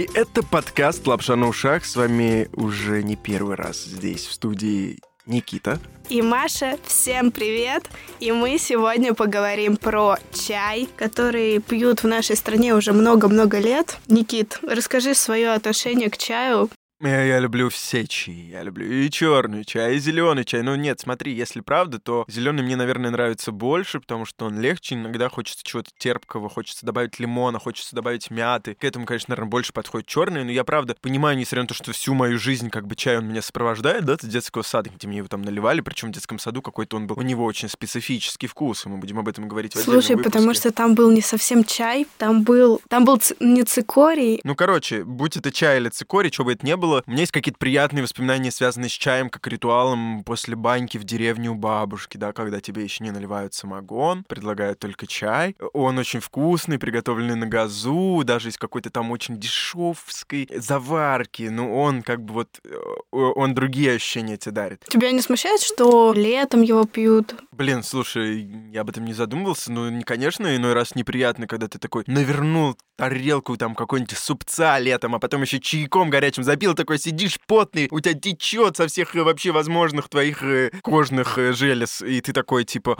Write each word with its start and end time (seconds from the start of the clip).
И 0.00 0.08
это 0.14 0.42
подкаст 0.42 1.06
«Лапша 1.06 1.36
на 1.36 1.46
ушах». 1.46 1.84
С 1.84 1.94
вами 1.94 2.48
уже 2.54 3.02
не 3.02 3.16
первый 3.16 3.54
раз 3.54 3.84
здесь, 3.84 4.24
в 4.24 4.32
студии 4.32 4.98
Никита. 5.26 5.78
И 6.08 6.22
Маша, 6.22 6.78
всем 6.86 7.30
привет! 7.30 7.90
И 8.18 8.32
мы 8.32 8.56
сегодня 8.56 9.12
поговорим 9.12 9.76
про 9.76 10.16
чай, 10.32 10.88
который 10.96 11.60
пьют 11.60 12.02
в 12.02 12.06
нашей 12.06 12.36
стране 12.36 12.74
уже 12.74 12.94
много-много 12.94 13.58
лет. 13.58 13.98
Никит, 14.08 14.58
расскажи 14.62 15.14
свое 15.14 15.52
отношение 15.52 16.08
к 16.08 16.16
чаю. 16.16 16.70
Я, 17.00 17.22
я 17.24 17.38
люблю 17.38 17.70
все 17.70 18.06
чаи. 18.06 18.50
Я 18.50 18.62
люблю 18.62 18.86
и 18.86 19.08
черный 19.10 19.64
чай, 19.64 19.96
и 19.96 19.98
зеленый 19.98 20.44
чай. 20.44 20.62
Ну 20.62 20.74
нет, 20.74 21.00
смотри, 21.00 21.32
если 21.32 21.60
правда, 21.60 21.98
то 21.98 22.24
зеленый 22.28 22.62
мне, 22.62 22.76
наверное, 22.76 23.10
нравится 23.10 23.52
больше, 23.52 24.00
потому 24.00 24.26
что 24.26 24.44
он 24.46 24.60
легче. 24.60 24.96
Иногда 24.96 25.30
хочется 25.30 25.64
чего-то 25.64 25.90
терпкого, 25.96 26.50
хочется 26.50 26.84
добавить 26.84 27.18
лимона, 27.18 27.58
хочется 27.58 27.96
добавить 27.96 28.30
мяты. 28.30 28.74
К 28.74 28.84
этому, 28.84 29.06
конечно, 29.06 29.32
наверное, 29.32 29.50
больше 29.50 29.72
подходит 29.72 30.08
черный. 30.08 30.44
Но 30.44 30.50
я 30.50 30.62
правда 30.64 30.94
понимаю, 31.00 31.38
несмотря 31.38 31.62
на 31.62 31.68
то, 31.68 31.74
что 31.74 31.92
всю 31.92 32.12
мою 32.12 32.38
жизнь 32.38 32.68
как 32.68 32.86
бы 32.86 32.94
чай 32.96 33.16
он 33.16 33.28
меня 33.28 33.40
сопровождает, 33.40 34.04
да, 34.04 34.16
с 34.16 34.24
детского 34.26 34.62
сада, 34.62 34.90
где 34.90 35.08
мне 35.08 35.18
его 35.18 35.28
там 35.28 35.40
наливали. 35.40 35.80
Причем 35.80 36.08
в 36.08 36.12
детском 36.12 36.38
саду 36.38 36.60
какой-то 36.60 36.96
он 36.96 37.06
был. 37.06 37.18
У 37.18 37.22
него 37.22 37.46
очень 37.46 37.68
специфический 37.70 38.46
вкус, 38.46 38.84
и 38.84 38.90
мы 38.90 38.98
будем 38.98 39.18
об 39.18 39.28
этом 39.28 39.48
говорить 39.48 39.74
в 39.74 39.82
Слушай, 39.82 40.18
потому 40.18 40.52
что 40.52 40.70
там 40.70 40.94
был 40.94 41.10
не 41.10 41.22
совсем 41.22 41.64
чай, 41.64 42.06
там 42.18 42.42
был, 42.42 42.82
там 42.88 43.06
был 43.06 43.16
ц- 43.18 43.36
не 43.40 43.62
цикорий. 43.62 44.40
Ну, 44.44 44.54
короче, 44.54 45.02
будь 45.04 45.38
это 45.38 45.50
чай 45.50 45.78
или 45.78 45.88
цикорий, 45.88 46.30
чего 46.30 46.44
бы 46.46 46.52
это 46.52 46.66
ни 46.66 46.74
было, 46.74 46.89
у 46.98 47.10
меня 47.10 47.20
есть 47.20 47.32
какие-то 47.32 47.58
приятные 47.58 48.02
воспоминания, 48.02 48.50
связанные 48.50 48.88
с 48.88 48.92
чаем, 48.92 49.30
как 49.30 49.46
ритуалом 49.46 50.22
после 50.24 50.56
баньки 50.56 50.98
в 50.98 51.04
деревне 51.04 51.48
у 51.50 51.54
бабушки, 51.54 52.16
да, 52.16 52.32
когда 52.32 52.60
тебе 52.60 52.82
еще 52.84 53.04
не 53.04 53.10
наливают 53.10 53.54
самогон, 53.54 54.24
предлагают 54.24 54.78
только 54.78 55.06
чай. 55.06 55.56
Он 55.72 55.98
очень 55.98 56.20
вкусный, 56.20 56.78
приготовленный 56.78 57.36
на 57.36 57.46
газу, 57.46 58.22
даже 58.24 58.48
из 58.48 58.56
какой-то 58.58 58.90
там 58.90 59.10
очень 59.10 59.38
дешевской 59.38 60.48
заварки. 60.54 61.44
Ну, 61.50 61.76
он 61.78 62.02
как 62.02 62.22
бы 62.24 62.34
вот, 62.34 62.48
э, 62.64 62.74
он 63.16 63.54
другие 63.54 63.94
ощущения 63.94 64.36
тебе 64.36 64.52
дарит. 64.52 64.84
Тебя 64.88 65.10
не 65.12 65.20
смущает, 65.20 65.60
что 65.60 66.12
летом 66.14 66.62
его 66.62 66.84
пьют? 66.84 67.34
Блин, 67.52 67.82
слушай, 67.82 68.40
я 68.72 68.80
об 68.82 68.90
этом 68.90 69.04
не 69.04 69.12
задумывался, 69.12 69.70
но, 69.72 69.90
не- 69.90 70.02
конечно, 70.02 70.54
иной 70.56 70.72
раз 70.72 70.94
неприятно, 70.94 71.46
когда 71.46 71.68
ты 71.68 71.78
такой 71.78 72.04
навернул 72.06 72.76
тарелку 73.00 73.56
там 73.56 73.74
какой-нибудь 73.74 74.14
супца 74.14 74.78
летом, 74.78 75.14
а 75.14 75.18
потом 75.18 75.40
еще 75.40 75.58
чайком 75.58 76.10
горячим 76.10 76.44
запил, 76.44 76.74
такой 76.74 76.98
сидишь 76.98 77.38
потный, 77.46 77.88
у 77.90 77.98
тебя 77.98 78.12
течет 78.12 78.76
со 78.76 78.88
всех 78.88 79.16
э, 79.16 79.22
вообще 79.22 79.52
возможных 79.52 80.10
твоих 80.10 80.42
э, 80.42 80.70
кожных 80.82 81.38
э, 81.38 81.54
желез, 81.54 82.02
и 82.02 82.20
ты 82.20 82.34
такой 82.34 82.64
типа, 82.64 82.98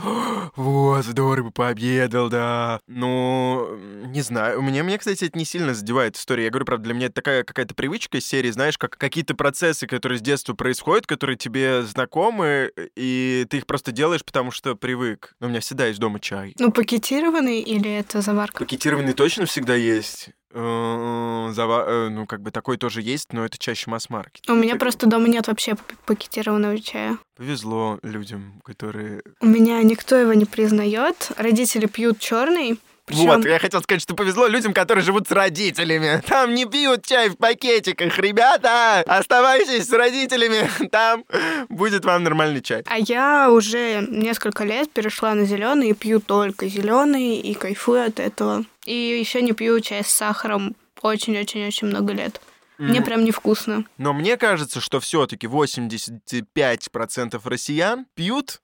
вот, 0.57 1.05
здорово 1.05 1.51
пообедал, 1.51 2.31
да. 2.31 2.81
Ну, 2.87 3.77
не 4.07 4.23
знаю, 4.23 4.61
у 4.61 4.63
меня, 4.63 4.81
меня, 4.81 4.97
кстати, 4.97 5.27
это 5.27 5.37
не 5.37 5.45
сильно 5.45 5.75
задевает 5.75 6.17
история. 6.17 6.45
Я 6.45 6.51
говорю, 6.51 6.65
правда, 6.65 6.85
для 6.85 6.95
меня 6.95 7.07
это 7.07 7.17
такая 7.17 7.45
какая-то 7.45 7.75
привычка 7.75 8.17
из 8.17 8.27
серии, 8.27 8.51
знаешь, 8.51 8.79
как 8.79 8.97
какие-то 8.97 9.35
процессы, 9.35 9.87
которые 9.87 10.19
с 10.19 10.23
детства 10.23 10.55
происходят, 10.55 11.07
которые 11.07 11.37
тебе 11.37 11.83
знакомы, 11.83 12.73
и 12.97 13.47
ты 13.51 13.59
их 13.59 13.67
просто 13.67 13.93
делаешь, 13.93 14.25
потому 14.25 14.51
что 14.51 14.75
привык. 14.77 15.35
Но 15.41 15.49
у 15.49 15.51
меня 15.51 15.61
всегда 15.61 15.89
есть 15.89 16.01
дома 16.01 16.21
чай. 16.21 16.55
Ну, 16.59 16.73
пакетированный 16.73 17.61
или 17.61 17.91
это 17.91 18.23
заварка? 18.23 18.65
Пакетированный 18.65 19.13
точно 19.13 19.45
всегда 19.45 19.75
есть. 19.75 19.90
Э, 20.53 21.53
зава- 21.53 21.85
э, 21.87 22.09
Ну, 22.11 22.27
как 22.27 22.43
бы 22.43 22.51
такой 22.51 22.77
тоже 22.77 23.03
есть, 23.03 23.33
но 23.33 23.45
это 23.45 23.57
чаще 23.59 23.89
масс-маркет. 23.91 24.49
У 24.51 24.55
меня 24.55 24.77
просто 24.77 25.07
дома 25.07 25.29
нет 25.29 25.47
вообще 25.47 25.77
пакетированного 26.07 26.81
чая. 26.81 27.19
Повезло 27.37 27.99
людям, 28.03 28.61
которые... 28.65 29.23
У 29.41 29.47
меня 29.47 29.81
никто 29.83 30.17
его 30.17 30.33
не 30.33 30.45
признает. 30.47 31.31
Родители 31.37 31.87
пьют 31.87 32.19
черный. 32.19 32.79
Вот, 33.09 33.45
я 33.45 33.59
хотел 33.59 33.83
сказать, 33.83 34.03
что 34.03 34.15
повезло 34.15 34.47
людям, 34.47 34.73
которые 34.73 35.03
живут 35.05 35.27
с 35.27 35.33
родителями. 35.33 36.23
Там 36.27 36.55
не 36.55 36.65
пьют 36.65 37.05
чай 37.05 37.29
в 37.29 37.37
пакетиках. 37.37 38.17
Ребята, 38.19 39.01
оставайтесь 39.07 39.89
с 39.89 39.93
родителями. 39.93 40.71
Там 40.93 41.25
будет 41.69 42.05
вам 42.05 42.23
нормальный 42.23 42.61
чай. 42.63 42.85
А 42.87 42.99
я 42.99 43.51
уже 43.51 44.07
несколько 44.09 44.63
лет 44.65 44.91
перешла 44.93 45.35
на 45.35 45.45
зеленый 45.45 45.89
и 45.91 45.95
пью 45.95 46.21
только 46.21 46.69
зеленый 46.69 47.41
и 47.41 47.55
кайфую 47.55 48.07
от 48.07 48.21
этого. 48.21 48.65
И 48.91 49.21
еще 49.21 49.41
не 49.41 49.53
пью 49.53 49.79
чай 49.79 50.03
с 50.03 50.09
сахаром 50.09 50.75
очень-очень-очень 51.01 51.87
много 51.87 52.13
лет. 52.13 52.41
Мне 52.77 53.01
прям 53.03 53.25
невкусно. 53.25 53.85
Но 53.99 54.13
мне 54.13 54.37
кажется, 54.37 54.81
что 54.81 54.99
все-таки 54.99 55.47
85% 55.47 57.41
россиян 57.45 58.07
пьют 58.15 58.61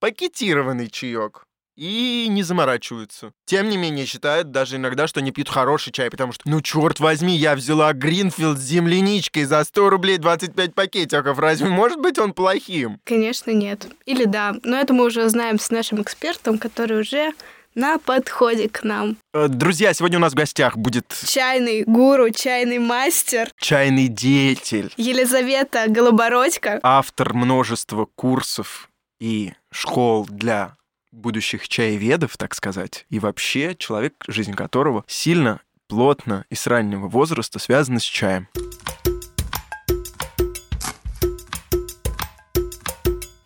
пакетированный 0.00 0.90
чаек 0.90 1.46
и 1.76 2.26
не 2.28 2.42
заморачиваются. 2.42 3.32
Тем 3.46 3.70
не 3.70 3.78
менее, 3.78 4.04
считают 4.04 4.50
даже 4.50 4.76
иногда, 4.76 5.06
что 5.06 5.22
не 5.22 5.32
пьют 5.32 5.48
хороший 5.48 5.94
чай, 5.94 6.10
потому 6.10 6.32
что, 6.32 6.42
ну, 6.46 6.60
черт 6.60 7.00
возьми, 7.00 7.34
я 7.34 7.56
взяла 7.56 7.94
Гринфилд 7.94 8.58
с 8.58 8.62
земляничкой 8.62 9.44
за 9.44 9.64
100 9.64 9.88
рублей 9.88 10.18
25 10.18 10.74
пакетиков. 10.74 11.38
Разве 11.38 11.70
может 11.70 12.00
быть 12.00 12.18
он 12.18 12.34
плохим? 12.34 13.00
Конечно, 13.04 13.50
нет. 13.50 13.88
Или 14.04 14.26
да. 14.26 14.56
Но 14.62 14.76
это 14.76 14.92
мы 14.92 15.06
уже 15.06 15.26
знаем 15.30 15.58
с 15.58 15.70
нашим 15.70 16.02
экспертом, 16.02 16.58
который 16.58 17.00
уже 17.00 17.32
на 17.74 17.98
подходе 17.98 18.68
к 18.68 18.82
нам. 18.84 19.16
Э, 19.32 19.48
Друзья, 19.48 19.92
сегодня 19.94 20.18
у 20.18 20.20
нас 20.20 20.32
в 20.32 20.36
гостях 20.36 20.76
будет 20.76 21.14
Чайный 21.26 21.84
гуру, 21.84 22.30
чайный 22.30 22.78
мастер 22.78 23.50
чайный 23.58 24.08
деятель, 24.08 24.92
Елизавета 24.96 25.86
Голобородько. 25.88 26.80
автор 26.82 27.34
множества 27.34 28.06
курсов 28.14 28.88
и 29.20 29.52
школ 29.72 30.26
для 30.26 30.76
будущих 31.12 31.68
чаеведов, 31.68 32.36
так 32.36 32.54
сказать, 32.54 33.06
и 33.08 33.18
вообще 33.18 33.74
человек, 33.76 34.14
жизнь 34.26 34.54
которого 34.54 35.04
сильно, 35.06 35.60
плотно 35.88 36.44
и 36.50 36.54
с 36.54 36.66
раннего 36.66 37.08
возраста 37.08 37.58
связана 37.58 38.00
с 38.00 38.04
чаем. 38.04 38.48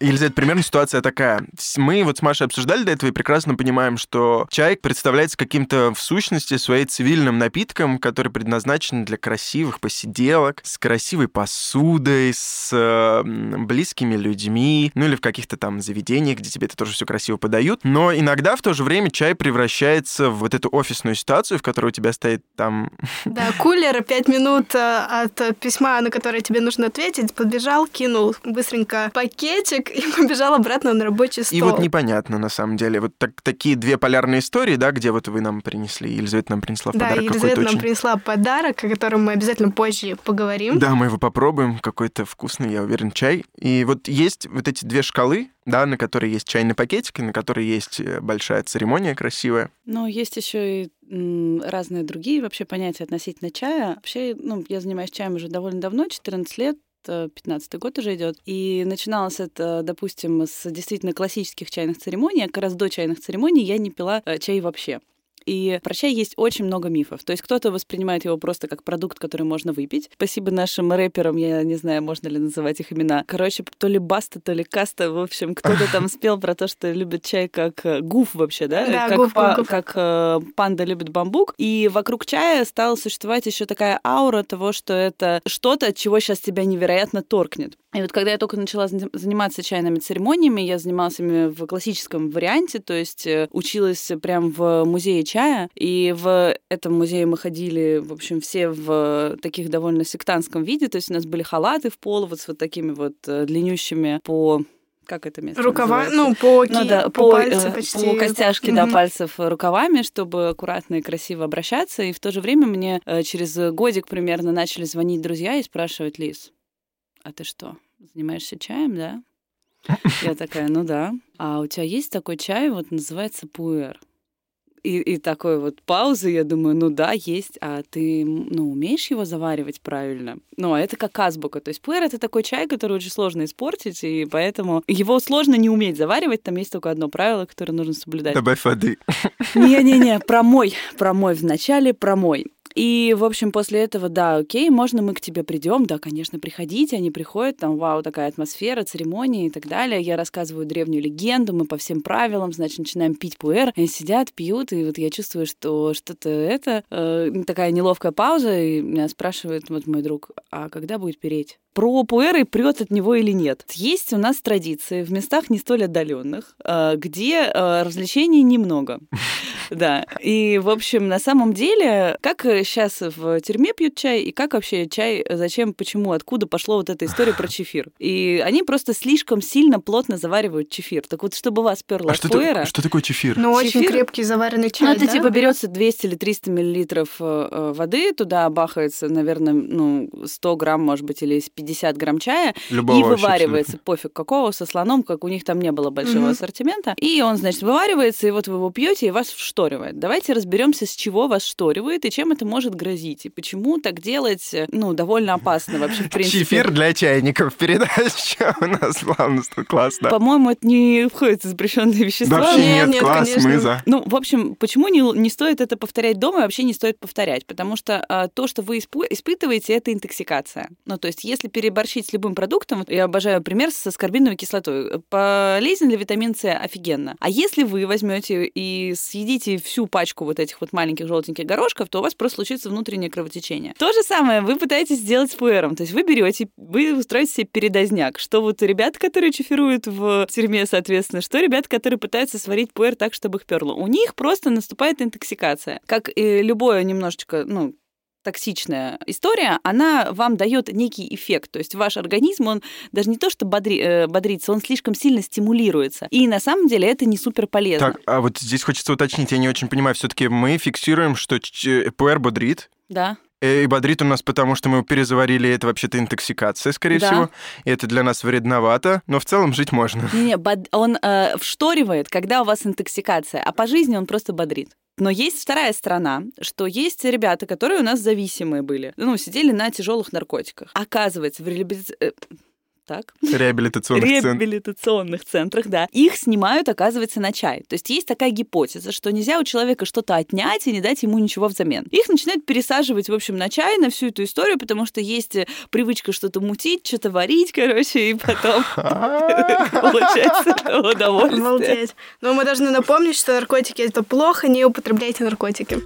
Елизавета, 0.00 0.34
примерно 0.34 0.62
ситуация 0.62 1.00
такая. 1.00 1.44
Мы 1.76 2.04
вот 2.04 2.18
с 2.18 2.22
Машей 2.22 2.46
обсуждали 2.46 2.84
до 2.84 2.92
этого 2.92 3.10
и 3.10 3.12
прекрасно 3.12 3.56
понимаем, 3.56 3.96
что 3.96 4.46
чай 4.50 4.76
представляется 4.76 5.36
каким-то 5.36 5.92
в 5.92 6.00
сущности 6.00 6.56
своей 6.56 6.84
цивильным 6.84 7.38
напитком, 7.38 7.98
который 7.98 8.30
предназначен 8.30 9.04
для 9.04 9.16
красивых 9.16 9.80
посиделок, 9.80 10.60
с 10.62 10.78
красивой 10.78 11.26
посудой, 11.26 12.32
с 12.32 12.70
э, 12.72 13.22
близкими 13.24 14.14
людьми, 14.14 14.92
ну 14.94 15.06
или 15.06 15.16
в 15.16 15.20
каких-то 15.20 15.56
там 15.56 15.80
заведениях, 15.80 16.38
где 16.38 16.48
тебе 16.48 16.66
это 16.66 16.76
тоже 16.76 16.92
все 16.92 17.04
красиво 17.04 17.36
подают. 17.36 17.80
Но 17.82 18.14
иногда 18.14 18.54
в 18.54 18.62
то 18.62 18.74
же 18.74 18.84
время 18.84 19.10
чай 19.10 19.34
превращается 19.34 20.30
в 20.30 20.38
вот 20.38 20.54
эту 20.54 20.68
офисную 20.70 21.16
ситуацию, 21.16 21.58
в 21.58 21.62
которой 21.62 21.86
у 21.86 21.90
тебя 21.90 22.12
стоит 22.12 22.44
там 22.56 22.90
Да, 23.24 23.52
кулер, 23.58 24.02
пять 24.04 24.28
минут 24.28 24.74
э, 24.76 25.06
от 25.08 25.40
э, 25.40 25.54
письма, 25.54 26.00
на 26.00 26.10
которое 26.10 26.40
тебе 26.40 26.60
нужно 26.60 26.86
ответить, 26.86 27.34
подбежал, 27.34 27.86
кинул 27.86 28.36
быстренько 28.44 29.10
пакетик 29.12 29.87
и 29.94 30.02
побежал 30.16 30.54
обратно 30.54 30.92
на 30.94 31.04
рабочий 31.04 31.42
стол. 31.42 31.58
И 31.58 31.62
вот 31.62 31.78
непонятно, 31.78 32.38
на 32.38 32.48
самом 32.48 32.76
деле. 32.76 33.00
Вот 33.00 33.16
так- 33.18 33.40
такие 33.42 33.76
две 33.76 33.98
полярные 33.98 34.40
истории, 34.40 34.76
да, 34.76 34.90
где 34.92 35.10
вот 35.10 35.28
вы 35.28 35.40
нам 35.40 35.60
принесли, 35.60 36.12
Елизавета 36.12 36.52
нам 36.52 36.60
принесла 36.60 36.92
в 36.92 36.96
Да, 36.96 37.08
подарок 37.08 37.30
Елизавета 37.30 37.60
нам 37.60 37.70
очень... 37.70 37.80
принесла 37.80 38.16
подарок, 38.16 38.84
о 38.84 38.88
котором 38.88 39.24
мы 39.24 39.32
обязательно 39.32 39.70
позже 39.70 40.16
поговорим. 40.24 40.78
Да, 40.78 40.94
мы 40.94 41.06
его 41.06 41.18
попробуем, 41.18 41.78
какой-то 41.78 42.24
вкусный, 42.24 42.72
я 42.72 42.82
уверен, 42.82 43.10
чай. 43.10 43.44
И 43.58 43.84
вот 43.84 44.08
есть 44.08 44.46
вот 44.46 44.68
эти 44.68 44.84
две 44.84 45.02
шкалы, 45.02 45.50
да, 45.66 45.84
на 45.86 45.96
которые 45.96 46.32
есть 46.32 46.48
чайный 46.48 46.74
пакетик, 46.74 47.18
и 47.18 47.22
на 47.22 47.32
которые 47.32 47.68
есть 47.68 48.00
э, 48.00 48.20
большая 48.20 48.62
церемония 48.62 49.14
красивая. 49.14 49.70
Но 49.84 50.06
есть 50.06 50.36
еще 50.36 50.84
и 50.84 50.90
разные 51.10 52.04
другие 52.04 52.42
вообще 52.42 52.64
понятия 52.64 53.04
относительно 53.04 53.50
чая. 53.50 53.94
Вообще, 53.94 54.34
ну, 54.38 54.64
я 54.68 54.80
занимаюсь 54.80 55.10
чаем 55.10 55.34
уже 55.34 55.48
довольно 55.48 55.80
давно, 55.80 56.06
14 56.06 56.58
лет. 56.58 56.76
15 57.04 57.74
год 57.76 57.98
уже 57.98 58.14
идет. 58.14 58.38
И 58.44 58.84
начиналось 58.86 59.40
это, 59.40 59.82
допустим, 59.82 60.42
с 60.42 60.70
действительно 60.70 61.12
классических 61.12 61.70
чайных 61.70 61.98
церемоний, 61.98 62.44
а 62.44 62.48
как 62.48 62.62
раз 62.62 62.74
до 62.74 62.88
чайных 62.88 63.20
церемоний 63.20 63.64
я 63.64 63.78
не 63.78 63.90
пила 63.90 64.22
э, 64.24 64.38
чай 64.38 64.60
вообще. 64.60 65.00
И 65.48 65.80
про 65.82 65.94
чай 65.94 66.12
есть 66.12 66.34
очень 66.36 66.66
много 66.66 66.90
мифов. 66.90 67.24
То 67.24 67.32
есть 67.32 67.42
кто-то 67.42 67.70
воспринимает 67.70 68.26
его 68.26 68.36
просто 68.36 68.68
как 68.68 68.84
продукт, 68.84 69.18
который 69.18 69.44
можно 69.44 69.72
выпить. 69.72 70.10
Спасибо 70.12 70.50
нашим 70.50 70.92
рэперам, 70.92 71.36
я 71.36 71.62
не 71.62 71.76
знаю, 71.76 72.02
можно 72.02 72.28
ли 72.28 72.38
называть 72.38 72.80
их 72.80 72.92
имена. 72.92 73.24
Короче, 73.26 73.64
то 73.78 73.86
ли 73.86 73.98
Баста, 73.98 74.40
то 74.40 74.52
ли 74.52 74.62
Каста, 74.62 75.10
в 75.10 75.18
общем, 75.18 75.54
кто-то 75.54 75.90
там 75.90 76.08
спел 76.08 76.38
про 76.38 76.54
то, 76.54 76.68
что 76.68 76.92
любит 76.92 77.24
чай 77.24 77.48
как 77.48 77.84
э, 77.86 78.00
гуф 78.00 78.34
вообще, 78.34 78.66
да? 78.66 78.86
Да, 78.86 79.08
как, 79.08 79.16
гуф, 79.16 79.32
па- 79.32 79.54
гуф. 79.56 79.66
как 79.66 79.92
э, 79.94 80.40
панда 80.54 80.84
любит 80.84 81.08
бамбук. 81.08 81.54
И 81.56 81.88
вокруг 81.90 82.26
чая 82.26 82.66
стала 82.66 82.96
существовать 82.96 83.46
еще 83.46 83.64
такая 83.64 83.98
аура 84.04 84.42
того, 84.42 84.72
что 84.72 84.92
это 84.92 85.40
что-то, 85.46 85.86
от 85.86 85.96
чего 85.96 86.20
сейчас 86.20 86.40
тебя 86.40 86.66
невероятно 86.66 87.22
торкнет. 87.22 87.78
И 87.98 88.00
вот 88.00 88.12
когда 88.12 88.30
я 88.30 88.38
только 88.38 88.56
начала 88.56 88.86
зан- 88.86 89.10
заниматься 89.12 89.60
чайными 89.62 89.98
церемониями, 89.98 90.60
я 90.60 90.78
занималась 90.78 91.18
ими 91.18 91.48
в 91.48 91.66
классическом 91.66 92.30
варианте, 92.30 92.78
то 92.78 92.94
есть 92.94 93.26
э, 93.26 93.48
училась 93.50 94.12
прям 94.22 94.52
в 94.52 94.84
музее 94.84 95.24
чая, 95.24 95.68
и 95.74 96.14
в 96.16 96.56
этом 96.68 96.94
музее 96.94 97.26
мы 97.26 97.36
ходили, 97.36 97.98
в 97.98 98.12
общем, 98.12 98.40
все 98.40 98.68
в 98.68 99.36
таких 99.42 99.68
довольно 99.68 100.04
сектантском 100.04 100.62
виде, 100.62 100.86
то 100.86 100.94
есть 100.96 101.10
у 101.10 101.14
нас 101.14 101.26
были 101.26 101.42
халаты 101.42 101.90
в 101.90 101.98
пол, 101.98 102.26
вот 102.26 102.38
с 102.38 102.46
вот 102.46 102.56
такими 102.58 102.92
вот 102.92 103.14
э, 103.26 103.46
длиннющими 103.46 104.20
по 104.22 104.62
как 105.04 105.26
это 105.26 105.40
место 105.42 105.62
Рукава, 105.62 106.04
называется? 106.04 106.16
ну, 106.16 106.34
по, 106.36 106.66
ки- 106.66 106.72
Ну 106.72 106.84
да, 106.84 107.02
по, 107.04 107.10
по, 107.10 107.30
пальцу 107.32 107.68
э, 107.68 107.72
почти. 107.72 107.98
по 108.06 108.14
костяшке 108.14 108.72
да, 108.72 108.84
Мгм. 108.84 108.92
пальцев 108.92 109.34
рукавами, 109.38 110.02
чтобы 110.02 110.50
аккуратно 110.50 110.96
и 110.96 111.02
красиво 111.02 111.44
обращаться. 111.46 112.02
И 112.04 112.12
в 112.12 112.20
то 112.20 112.30
же 112.30 112.40
время 112.42 112.66
мне 112.66 113.00
через 113.24 113.56
годик 113.72 114.06
примерно 114.06 114.52
начали 114.52 114.84
звонить 114.84 115.20
друзья 115.22 115.56
и 115.56 115.62
спрашивать, 115.64 116.18
Лиз, 116.18 116.52
а 117.24 117.32
ты 117.32 117.44
что, 117.44 117.76
занимаешься 117.98 118.58
чаем, 118.58 118.96
да? 118.96 119.22
Я 120.22 120.34
такая, 120.34 120.68
ну 120.68 120.84
да. 120.84 121.12
А 121.38 121.60
у 121.60 121.66
тебя 121.66 121.84
есть 121.84 122.10
такой 122.10 122.36
чай, 122.36 122.70
вот 122.70 122.90
называется 122.90 123.46
пуэр. 123.46 123.98
И, 124.84 124.98
и 125.00 125.18
такой 125.18 125.58
вот 125.58 125.82
паузы, 125.82 126.30
я 126.30 126.44
думаю, 126.44 126.76
ну 126.76 126.88
да, 126.88 127.10
есть, 127.12 127.58
а 127.60 127.82
ты, 127.82 128.24
ну, 128.24 128.70
умеешь 128.70 129.10
его 129.10 129.24
заваривать 129.24 129.80
правильно? 129.80 130.38
Ну, 130.56 130.72
а 130.72 130.80
это 130.80 130.96
как 130.96 131.18
азбука. 131.18 131.60
То 131.60 131.70
есть 131.70 131.82
пуэр— 131.82 132.02
это 132.04 132.18
такой 132.18 132.44
чай, 132.44 132.68
который 132.68 132.92
очень 132.92 133.10
сложно 133.10 133.44
испортить, 133.44 134.04
и 134.04 134.24
поэтому 134.24 134.84
его 134.86 135.18
сложно 135.18 135.56
не 135.56 135.68
уметь 135.68 135.96
заваривать. 135.96 136.44
Там 136.44 136.56
есть 136.56 136.72
только 136.72 136.90
одно 136.90 137.08
правило, 137.08 137.44
которое 137.44 137.72
нужно 137.72 137.92
соблюдать. 137.92 138.34
Добавь 138.34 138.64
воды. 138.64 138.98
Не-не-не, 139.54 140.20
промой, 140.20 140.74
промой 140.96 141.34
вначале, 141.34 141.92
промой. 141.92 142.46
И, 142.78 143.12
в 143.18 143.24
общем, 143.24 143.50
после 143.50 143.80
этого, 143.80 144.08
да, 144.08 144.36
окей, 144.36 144.70
можно 144.70 145.02
мы 145.02 145.12
к 145.12 145.20
тебе 145.20 145.42
придем, 145.42 145.84
да, 145.84 145.98
конечно, 145.98 146.38
приходите, 146.38 146.94
они 146.94 147.10
приходят, 147.10 147.56
там, 147.56 147.76
вау, 147.76 148.04
такая 148.04 148.28
атмосфера, 148.28 148.84
церемонии 148.84 149.46
и 149.46 149.50
так 149.50 149.66
далее. 149.66 150.00
Я 150.00 150.16
рассказываю 150.16 150.64
древнюю 150.64 151.02
легенду, 151.02 151.52
мы 151.52 151.64
по 151.64 151.76
всем 151.76 152.02
правилам, 152.02 152.52
значит, 152.52 152.78
начинаем 152.78 153.16
пить 153.16 153.36
пуэр, 153.36 153.72
они 153.76 153.88
сидят, 153.88 154.32
пьют, 154.32 154.72
и 154.72 154.84
вот 154.84 154.96
я 154.96 155.10
чувствую, 155.10 155.46
что 155.46 155.92
что-то 155.92 156.28
это, 156.28 156.84
э, 156.90 157.32
такая 157.48 157.72
неловкая 157.72 158.12
пауза, 158.12 158.56
и 158.56 158.80
меня 158.80 159.08
спрашивает 159.08 159.70
вот 159.70 159.88
мой 159.88 160.02
друг, 160.02 160.30
а 160.52 160.68
когда 160.68 160.98
будет 160.98 161.18
переть? 161.18 161.58
Про 161.74 162.02
пуэры 162.04 162.44
прет 162.44 162.80
от 162.80 162.90
него 162.90 163.14
или 163.14 163.30
нет. 163.32 163.64
Есть 163.74 164.12
у 164.12 164.16
нас 164.16 164.40
традиции 164.40 165.02
в 165.02 165.12
местах 165.12 165.48
не 165.50 165.58
столь 165.58 165.84
отдаленных, 165.84 166.56
э, 166.64 166.94
где 166.96 167.42
э, 167.52 167.82
развлечений 167.82 168.42
немного. 168.42 169.00
Да. 169.70 170.06
И, 170.22 170.56
в 170.56 170.70
общем, 170.70 171.08
на 171.08 171.18
самом 171.18 171.52
деле, 171.52 172.16
как 172.22 172.40
сейчас 172.42 173.02
в 173.02 173.38
тюрьме 173.42 173.74
пьют 173.74 173.96
чай, 173.96 174.22
и 174.22 174.32
как 174.32 174.54
вообще 174.54 174.88
чай, 174.88 175.22
зачем, 175.28 175.74
почему, 175.74 176.12
откуда 176.12 176.46
пошло 176.46 176.76
вот 176.76 176.88
эта 176.88 177.04
история 177.04 177.34
про 177.34 177.46
чефир. 177.48 177.90
И 177.98 178.42
они 178.42 178.62
просто 178.62 178.94
слишком 178.94 179.42
сильно 179.42 179.78
плотно 179.78 180.16
заваривают 180.16 180.70
чефир. 180.70 181.02
Так 181.06 181.22
вот, 181.22 181.34
чтобы 181.34 181.62
вас 181.62 181.82
перло 181.82 182.08
А 182.08 182.12
от 182.12 182.16
что, 182.16 182.30
пуэра... 182.30 182.64
что 182.64 182.80
такое 182.80 183.02
чефир? 183.02 183.36
Ну, 183.36 183.52
очень 183.52 183.82
Чефир- 183.82 183.90
крепкий 183.90 184.22
заваренный 184.22 184.68
Ну, 184.68 184.86
чай, 184.86 184.96
это 184.96 185.04
да? 185.04 185.12
типа 185.12 185.28
берется 185.28 185.68
200 185.68 186.06
или 186.06 186.14
300 186.14 186.50
миллилитров 186.50 187.16
э, 187.20 187.48
э, 187.50 187.72
воды, 187.76 188.14
туда 188.14 188.48
бахается, 188.48 189.10
наверное, 189.10 189.52
ну, 189.52 190.08
100 190.24 190.56
грамм, 190.56 190.80
может 190.82 191.04
быть, 191.04 191.22
или 191.22 191.38
50 191.58 191.96
грамм 191.96 192.18
чая, 192.20 192.54
Любого 192.70 192.98
и 192.98 193.02
вываривается, 193.02 193.78
пофиг 193.82 194.12
какого, 194.12 194.52
со 194.52 194.64
слоном, 194.64 195.02
как 195.02 195.24
у 195.24 195.28
них 195.28 195.42
там 195.44 195.60
не 195.60 195.72
было 195.72 195.90
большого 195.90 196.18
Мгм. 196.22 196.30
ассортимента. 196.30 196.94
И 196.98 197.20
он, 197.20 197.36
значит, 197.36 197.62
вываривается, 197.62 198.28
и 198.28 198.30
вот 198.30 198.46
вы 198.46 198.54
его 198.54 198.70
пьете, 198.70 199.06
и 199.08 199.10
вас 199.10 199.28
вшторивает. 199.28 199.98
Давайте 199.98 200.32
разберемся, 200.34 200.86
с 200.86 200.94
чего 200.94 201.26
вас 201.26 201.44
шторивает 201.44 202.04
и 202.04 202.10
чем 202.10 202.30
это 202.32 202.44
может 202.46 202.74
грозить, 202.76 203.26
и 203.26 203.28
почему 203.28 203.78
так 203.78 204.00
делать, 204.00 204.54
э, 204.54 204.66
ну, 204.70 204.92
довольно 204.94 205.34
опасно 205.34 205.78
вообще, 205.80 206.04
в 206.04 206.10
принципе. 206.10 206.38
Чефир 206.40 206.70
для 206.70 206.92
чайников. 206.94 207.54
Передача 207.56 208.54
у 208.60 208.66
нас 208.66 208.96
стало 209.42 209.64
классно. 209.66 210.10
По-моему, 210.10 210.50
это 210.50 210.66
не 210.66 211.08
входит 211.12 211.42
в 211.44 211.48
запрещенные 211.48 212.04
вещества. 212.04 212.38
Вообще 212.38 212.58
Нет, 212.58 212.76
нет, 212.86 212.88
нет, 212.94 213.02
класс, 213.02 213.28
конечно. 213.28 213.48
мы 213.50 213.58
за. 213.58 213.82
Ну, 213.86 214.02
в 214.06 214.14
общем, 214.14 214.54
почему 214.54 214.88
не, 214.88 215.00
не 215.18 215.30
стоит 215.30 215.60
это 215.60 215.76
повторять 215.76 216.18
дома 216.18 216.38
и 216.38 216.42
вообще 216.42 216.62
не 216.62 216.72
стоит 216.74 216.98
повторять? 217.00 217.46
Потому 217.46 217.76
что 217.76 218.04
а, 218.08 218.28
то, 218.28 218.46
что 218.46 218.62
вы 218.62 218.78
испу- 218.78 219.04
испытываете, 219.08 219.72
это 219.74 219.92
интоксикация. 219.92 220.68
Ну, 220.86 220.98
то 220.98 221.08
есть, 221.08 221.24
если 221.24 221.47
переборщить 221.48 222.06
с 222.06 222.12
любым 222.12 222.34
продуктом, 222.34 222.84
я 222.88 223.04
обожаю 223.04 223.42
пример 223.42 223.70
со 223.70 223.90
скорбиновой 223.90 224.36
кислотой. 224.36 225.00
Полезен 225.08 225.90
ли 225.90 225.96
витамин 225.96 226.34
С? 226.34 226.44
Офигенно. 226.44 227.16
А 227.20 227.28
если 227.28 227.62
вы 227.62 227.86
возьмете 227.86 228.44
и 228.44 228.94
съедите 228.94 229.58
всю 229.58 229.86
пачку 229.86 230.24
вот 230.24 230.38
этих 230.38 230.60
вот 230.60 230.72
маленьких 230.72 231.06
желтеньких 231.06 231.44
горошков, 231.44 231.88
то 231.88 232.00
у 232.00 232.02
вас 232.02 232.14
просто 232.14 232.36
случится 232.36 232.70
внутреннее 232.70 233.10
кровотечение. 233.10 233.74
То 233.78 233.92
же 233.92 234.02
самое 234.02 234.40
вы 234.40 234.56
пытаетесь 234.56 234.98
сделать 234.98 235.32
с 235.32 235.34
пуэром. 235.34 235.76
То 235.76 235.82
есть 235.82 235.92
вы 235.92 236.02
берете, 236.02 236.48
вы 236.56 236.96
устроите 236.96 237.32
себе 237.32 237.46
передозняк. 237.46 238.18
Что 238.18 238.40
вот 238.40 238.62
ребята, 238.62 238.98
которые 238.98 239.32
чефируют 239.32 239.86
в 239.86 240.26
тюрьме, 240.30 240.66
соответственно, 240.66 241.22
что 241.22 241.40
ребята, 241.40 241.68
которые 241.68 241.98
пытаются 241.98 242.38
сварить 242.38 242.72
пуэр 242.72 242.94
так, 242.96 243.14
чтобы 243.14 243.38
их 243.38 243.46
перло. 243.46 243.74
У 243.74 243.86
них 243.86 244.14
просто 244.14 244.50
наступает 244.50 245.02
интоксикация. 245.02 245.80
Как 245.86 246.10
и 246.14 246.42
любое 246.42 246.82
немножечко, 246.82 247.44
ну, 247.44 247.74
токсичная 248.22 248.98
история, 249.06 249.58
она 249.62 250.12
вам 250.12 250.36
дает 250.36 250.72
некий 250.72 251.12
эффект. 251.14 251.50
То 251.52 251.58
есть 251.58 251.74
ваш 251.74 251.96
организм, 251.96 252.46
он 252.48 252.62
даже 252.92 253.10
не 253.10 253.16
то, 253.16 253.30
что 253.30 253.46
бодри, 253.46 253.78
э, 253.80 254.06
бодрится, 254.06 254.52
он 254.52 254.60
слишком 254.60 254.94
сильно 254.94 255.22
стимулируется. 255.22 256.06
И 256.10 256.26
на 256.26 256.40
самом 256.40 256.68
деле 256.68 256.88
это 256.88 257.04
не 257.06 257.16
супер 257.16 257.46
полезно. 257.46 257.92
Так, 257.92 258.00
а 258.06 258.20
вот 258.20 258.38
здесь 258.38 258.62
хочется 258.62 258.92
уточнить, 258.92 259.32
я 259.32 259.38
не 259.38 259.48
очень 259.48 259.68
понимаю, 259.68 259.94
все-таки 259.94 260.28
мы 260.28 260.58
фиксируем, 260.58 261.16
что 261.16 261.38
ч- 261.38 261.90
пуэр 261.92 262.18
бодрит, 262.18 262.70
Да. 262.88 263.18
Э, 263.40 263.62
И 263.62 263.66
бодрит 263.66 264.02
у 264.02 264.04
нас 264.04 264.22
потому, 264.22 264.54
что 264.56 264.68
мы 264.68 264.78
его 264.78 264.84
перезаварили, 264.84 265.48
это 265.48 265.66
вообще-то 265.66 265.98
интоксикация, 265.98 266.72
скорее 266.72 266.98
Да. 266.98 267.06
всего. 267.06 267.30
И 267.64 267.70
это 267.70 267.86
для 267.86 268.02
нас 268.02 268.24
вредновато, 268.24 269.02
но 269.06 269.20
в 269.20 269.24
целом 269.24 269.52
жить 269.54 269.72
можно. 269.72 270.08
Не-не, 270.12 270.36
бод- 270.36 270.68
он 270.72 270.96
э, 271.00 271.36
вшторивает, 271.38 272.08
когда 272.08 272.42
у 272.42 272.44
вас 272.44 272.66
интоксикация, 272.66 273.42
а 273.42 273.52
по 273.52 273.66
жизни 273.66 273.96
он 273.96 274.06
просто 274.06 274.32
бодрит. 274.32 274.70
Но 275.00 275.10
есть 275.10 275.40
вторая 275.40 275.72
сторона, 275.72 276.24
что 276.40 276.66
есть 276.66 277.04
ребята, 277.04 277.46
которые 277.46 277.78
у 277.80 277.84
нас 277.84 278.00
зависимые 278.00 278.62
были, 278.62 278.92
ну, 278.96 279.16
сидели 279.16 279.52
на 279.52 279.70
тяжелых 279.70 280.12
наркотиках. 280.12 280.70
Оказывается, 280.74 281.44
в 281.44 281.48
реабилит- 281.48 281.94
э, 282.00 282.10
так. 282.88 283.14
Реабилитационных 283.22 284.08
реабилитационных 284.08 285.24
центрах, 285.24 285.66
да. 285.66 285.86
Их 285.92 286.16
снимают, 286.16 286.68
оказывается, 286.68 287.20
на 287.20 287.32
чай. 287.32 287.64
То 287.68 287.74
есть 287.74 287.88
есть 287.90 288.08
такая 288.08 288.30
гипотеза, 288.30 288.92
что 288.92 289.12
нельзя 289.12 289.38
у 289.38 289.44
человека 289.44 289.84
что-то 289.84 290.16
отнять 290.16 290.66
и 290.66 290.72
не 290.72 290.80
дать 290.80 291.02
ему 291.02 291.18
ничего 291.18 291.48
взамен. 291.48 291.84
Их 291.90 292.08
начинают 292.08 292.46
пересаживать, 292.46 293.08
в 293.08 293.14
общем, 293.14 293.36
на 293.36 293.50
чай, 293.50 293.76
на 293.78 293.90
всю 293.90 294.08
эту 294.08 294.24
историю, 294.24 294.58
потому 294.58 294.86
что 294.86 295.00
есть 295.00 295.36
э, 295.36 295.46
привычка 295.70 296.12
что-то 296.12 296.40
мутить, 296.40 296.86
что-то 296.86 297.10
варить, 297.10 297.52
короче, 297.52 298.10
и 298.10 298.14
потом 298.14 298.64
получается 298.76 300.78
удовольствие. 300.78 301.40
Обалдеть. 301.40 301.94
Но 302.22 302.32
мы 302.32 302.44
должны 302.44 302.70
напомнить, 302.70 303.16
что 303.16 303.34
наркотики 303.34 303.82
это 303.82 304.02
плохо, 304.02 304.48
не 304.48 304.64
употребляйте 304.64 305.24
наркотики. 305.24 305.78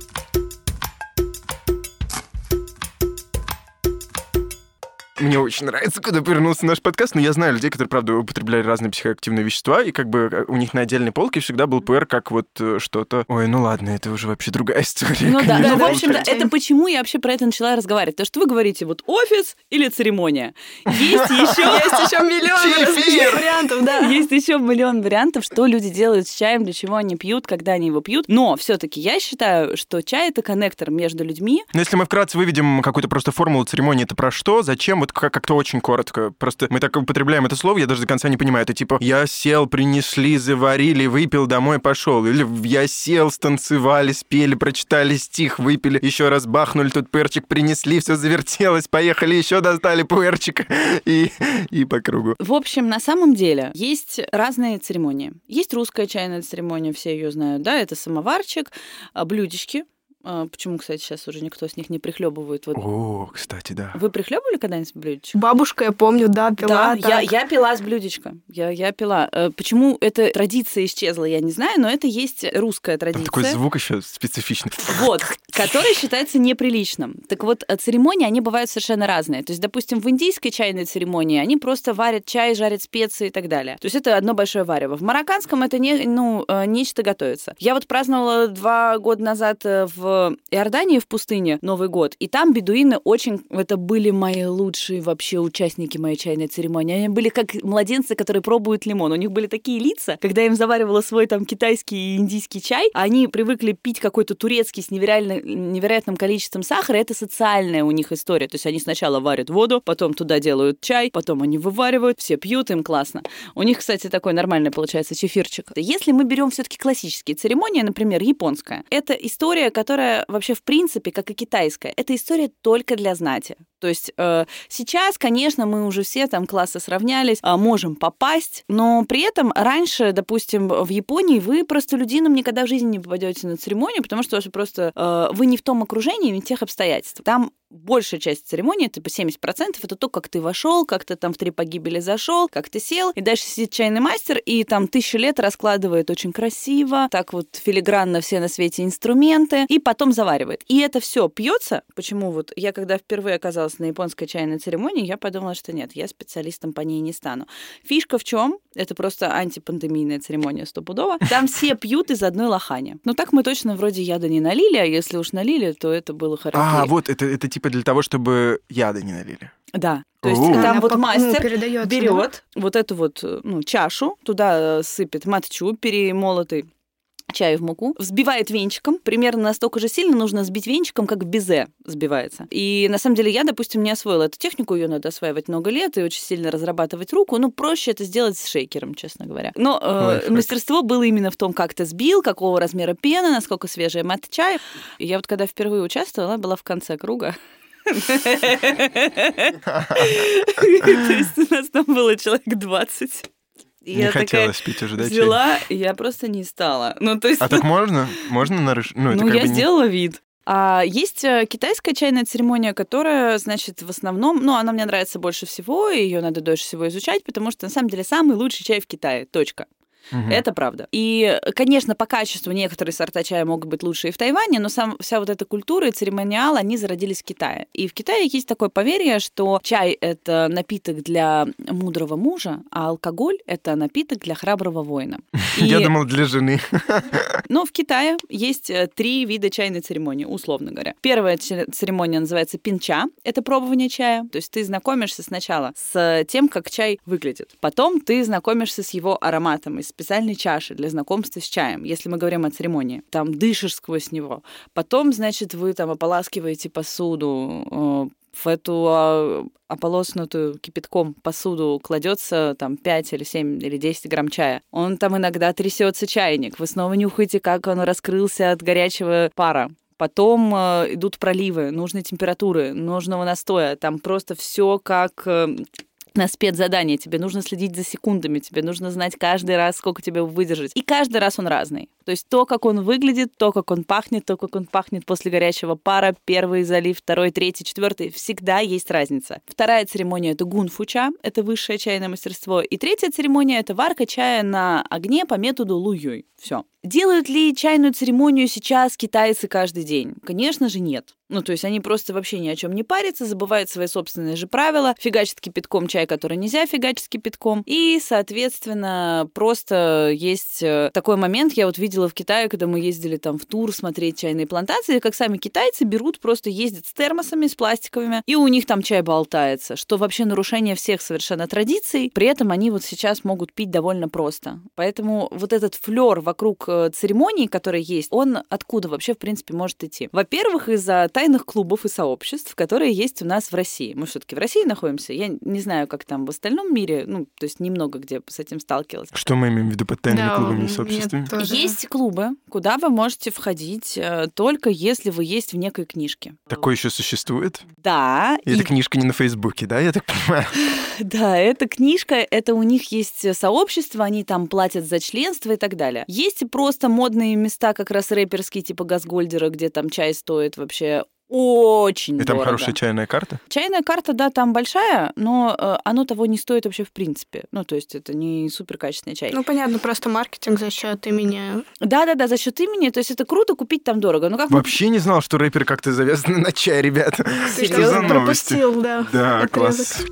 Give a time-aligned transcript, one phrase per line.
[5.22, 8.90] Мне очень нравится, куда повернулся наш подкаст, но я знаю людей, которые, правда, употребляли разные
[8.90, 12.32] психоактивные вещества, и как бы э, у них на отдельной полке всегда был ПР как
[12.32, 13.24] вот э, что-то...
[13.28, 15.30] Ой, ну ладно, это уже вообще другая история.
[15.30, 16.32] Ну да, ну, в общем, да, получается.
[16.32, 18.16] это почему я вообще про это начала разговаривать.
[18.16, 20.54] Потому что вы говорите, вот офис или церемония.
[20.86, 20.98] Есть
[21.30, 23.98] еще Есть еще миллион вариантов, да.
[23.98, 27.86] Есть еще миллион вариантов, что люди делают с чаем, для чего они пьют, когда они
[27.86, 28.24] его пьют.
[28.26, 31.62] Но все-таки я считаю, что чай это коннектор между людьми.
[31.72, 35.32] Но если мы вкратце выведем какую-то просто формулу церемонии, это про что, зачем, вот как-
[35.32, 36.30] как-то очень коротко.
[36.38, 38.62] Просто мы так употребляем это слово, я даже до конца не понимаю.
[38.64, 42.24] Это типа я сел, принесли, заварили, выпил, домой пошел.
[42.26, 48.16] Или я сел, станцевали, спели, прочитали стих, выпили, еще раз бахнули, тут перчик принесли, все
[48.16, 50.66] завертелось, поехали, еще достали пуэрчик
[51.04, 51.30] и,
[51.70, 52.34] и по кругу.
[52.38, 55.32] В общем, на самом деле есть разные церемонии.
[55.46, 58.70] Есть русская чайная церемония, все ее знают, да, это самоварчик,
[59.14, 59.84] а, блюдечки.
[60.24, 62.66] А, Почему, кстати, сейчас уже никто с них не прихлебывает?
[62.66, 63.90] Вот О, кстати, да.
[63.94, 65.38] вы прихлебывали когда-нибудь блюдечко?
[65.38, 66.94] Бабушка, я помню, да, пила.
[66.96, 67.32] Да, я, так.
[67.32, 68.34] я пила с блюдечка.
[68.48, 69.28] Я, я пила.
[69.32, 73.24] Э, Почему эта традиция исчезла, я не знаю, но это есть русская Там традиция.
[73.24, 74.72] такой звук еще специфичный.
[75.00, 77.16] Вот, который считается неприличным.
[77.28, 79.42] Так вот, э, церемонии, они бывают совершенно разные.
[79.42, 83.48] То есть, допустим, в индийской чайной церемонии они просто варят чай, жарят специи и так
[83.48, 83.76] далее.
[83.80, 84.96] То есть это одно большое варево.
[84.96, 87.54] В марокканском это не, ну, э, нечто готовится.
[87.58, 90.11] Я вот праздновала два года назад в
[90.50, 93.42] Иордании в пустыне Новый год, и там бедуины очень...
[93.50, 96.96] Это были мои лучшие вообще участники моей чайной церемонии.
[96.96, 99.12] Они были как младенцы, которые пробуют лимон.
[99.12, 102.90] У них были такие лица, когда я им заваривала свой там китайский и индийский чай,
[102.94, 106.96] они привыкли пить какой-то турецкий с невероятно, невероятным количеством сахара.
[106.96, 108.48] Это социальная у них история.
[108.48, 112.70] То есть они сначала варят воду, потом туда делают чай, потом они вываривают, все пьют,
[112.70, 113.22] им классно.
[113.54, 115.70] У них, кстати, такой нормальный получается чефирчик.
[115.76, 121.30] Если мы берем все-таки классические церемонии, например, японская, это история, которая вообще в принципе, как
[121.30, 123.56] и китайская, это история только для знати.
[123.82, 129.04] То есть э, сейчас, конечно, мы уже все там классы сравнялись, э, можем попасть, но
[129.04, 134.02] при этом раньше, допустим, в Японии вы простолюдинам никогда в жизни не попадете на церемонию,
[134.02, 137.24] потому что просто э, вы не в том окружении, не в тех обстоятельствах.
[137.24, 141.38] Там большая часть церемонии, типа 70%, это то, как ты вошел, как ты там в
[141.38, 145.40] три погибели зашел, как ты сел, и дальше сидит чайный мастер, и там тысячу лет
[145.40, 150.62] раскладывает очень красиво, так вот филигранно все на свете инструменты, и потом заваривает.
[150.68, 151.82] И это все пьется.
[151.94, 156.06] Почему вот я когда впервые оказалась на японской чайной церемонии, я подумала, что нет, я
[156.08, 157.46] специалистом по ней не стану.
[157.84, 158.58] Фишка в чем?
[158.74, 161.18] Это просто антипандемийная церемония стопудово.
[161.28, 162.96] Там все пьют из одной лохани.
[163.04, 166.36] Ну так мы точно вроде яда не налили, а если уж налили, то это было
[166.36, 166.64] хорошо.
[166.64, 169.50] А, вот, это, это типа для того, чтобы яда не налили.
[169.72, 170.04] Да.
[170.20, 170.52] То есть О.
[170.52, 171.84] там Она вот ну, мастер да?
[171.84, 176.66] берет вот эту вот ну, чашу, туда э, сыпет матчу перемолотый
[177.32, 178.98] чай в муку, взбивает венчиком.
[178.98, 182.46] Примерно настолько же сильно нужно сбить венчиком, как безе взбивается.
[182.50, 185.98] И на самом деле я, допустим, не освоила эту технику, ее надо осваивать много лет
[185.98, 187.38] и очень сильно разрабатывать руку.
[187.38, 189.52] Ну, проще это сделать с шейкером, честно говоря.
[189.56, 194.04] Но э, мастерство было именно в том, как ты сбил, какого размера пена, насколько свежая
[194.04, 194.58] мат чая.
[194.98, 197.34] И я вот когда впервые участвовала, была в конце круга.
[197.84, 197.92] То
[201.10, 203.24] есть у нас там было человек 20.
[203.84, 205.12] И не я такая хотелось пить уже, да, чай?
[205.12, 206.96] взяла, и я просто не стала.
[207.00, 208.08] Ну, то есть, А так можно?
[208.28, 208.96] Можно нарушить?
[208.96, 210.22] Ну, ну, я бы не- сделала вид.
[210.44, 215.46] А есть э, китайская чайная церемония, которая, значит, в основном, ну, она мне нравится больше
[215.46, 218.80] всего, и ее надо дольше всего изучать, потому что, на самом деле, самый лучший чай
[218.80, 219.24] в Китае.
[219.26, 219.66] Точка.
[220.10, 220.30] Мгм.
[220.30, 220.88] Это правда.
[220.92, 224.96] И, конечно, по качеству некоторые сорта чая могут быть лучше и в Тайване, но сам,
[225.00, 227.66] вся вот эта культура и церемониал, они зародились в Китае.
[227.72, 233.38] И в Китае есть такое поверье, что чай— это напиток для мудрого мужа, а алкоголь—
[233.46, 235.18] это напиток для храброго воина.
[235.58, 236.60] И- Я думал, для жены.
[237.48, 240.94] но в Китае есть э, три вида чайной церемонии, условно говоря.
[241.00, 244.24] Первая церемония называется пинча, это пробование чая.
[244.30, 247.54] То есть ты знакомишься сначала с тем, как чай выглядит.
[247.60, 252.16] Потом ты знакомишься с его ароматом из специальной чаши для знакомства с чаем, если мы
[252.16, 253.02] говорим о церемонии.
[253.10, 254.42] Там дышишь сквозь него.
[254.74, 262.76] Потом, значит, вы там ополаскиваете посуду, э, в эту а, ополоснутую кипятком посуду кладется там
[262.76, 264.62] 5 или 7 или 10 грамм чая.
[264.70, 266.58] Он там иногда трясется чайник.
[266.58, 269.70] Вы снова нюхаете, как он раскрылся от горячего пара.
[269.98, 273.76] Потом э, идут проливы нужной температуры, нужного настоя.
[273.76, 275.54] Там просто все как э,
[276.16, 276.98] на спецзадание.
[276.98, 280.72] Тебе нужно следить за секундами, тебе нужно знать каждый раз, сколько тебе выдержать.
[280.74, 281.88] И каждый раз он разный.
[282.04, 285.30] То есть то, как он выглядит, то, как он пахнет, то, как он пахнет после
[285.30, 289.40] горячего пара, первый залив, второй, третий, четвертый, всегда есть разница.
[289.46, 292.60] Вторая церемония— это гунфуча, это высшее чайное мастерство.
[292.60, 296.26] И третья церемония— это варка чая на огне по методу луюй.
[296.40, 296.64] Все.
[296.82, 300.14] Делают ли чайную церемонию сейчас китайцы каждый день?
[300.24, 301.14] Конечно же, нет.
[301.28, 304.46] Ну, то есть они просто вообще ни о чем не парятся, забывают свои собственные же
[304.46, 307.62] правила, фигачат кипятком чай, который нельзя фигачить кипятком.
[307.66, 313.16] И, соответственно, просто есть э, такой момент, я вот видела в Китае, когда мы ездили
[313.16, 317.54] там в тур смотреть чайные плантации, как сами китайцы берут, просто ездят с термосами, с
[317.54, 322.10] пластиковыми, и у них там чай болтается, что вообще нарушение всех совершенно традиций.
[322.14, 324.60] При этом они вот сейчас могут пить довольно просто.
[324.74, 329.82] Поэтому вот этот флер вокруг э, церемонии, который есть, он откуда вообще, в принципе, может
[329.84, 330.08] идти?
[330.12, 333.94] Во-первых, из-за тайных клубов и сообществ, которые есть у нас в России.
[333.94, 335.12] Мы все-таки в России находимся.
[335.12, 338.58] Я не знаю, как там в остальном мире, ну, то есть немного где с этим
[338.58, 339.10] сталкивалась.
[339.14, 341.26] Что мы имеем в виду под тайными Да, клубами и сообществами?
[341.26, 341.54] тоже.
[341.54, 346.34] Есть клубы, куда вы можете входить э, только если вы есть в некой книжке.
[346.48, 347.62] Такое еще существует?
[347.76, 350.46] Да, И и- эта книжка не на Фейсбуке, да, я так понимаю?
[351.00, 355.76] да, эта книжка, это у них есть сообщество, они там платят за членство и так
[355.76, 356.04] далее.
[356.08, 361.04] Есть и просто модные места, как раз рэперские, типа Газгольдера, где там чай стоит вообще
[361.32, 362.44] очень И там дорого.
[362.44, 363.40] хорошая чайная карта?
[363.48, 367.44] Чайная карта, да, там большая, но э, оно того не стоит вообще в принципе.
[367.52, 369.30] Ну, то есть это не супер качественный чай.
[369.32, 371.64] Ну, понятно, просто маркетинг за счет имени.
[371.80, 374.28] Да-да-да, за счет имени, то есть это круто, купить там дорого.
[374.28, 377.24] Ну как мы- Вообще не знал, что рэперы как-то завязаны на чай, ребята.
[377.56, 378.08] Ты Что за новости?
[378.08, 379.06] пропустил, да.
[379.12, 380.06] Да, отрезок.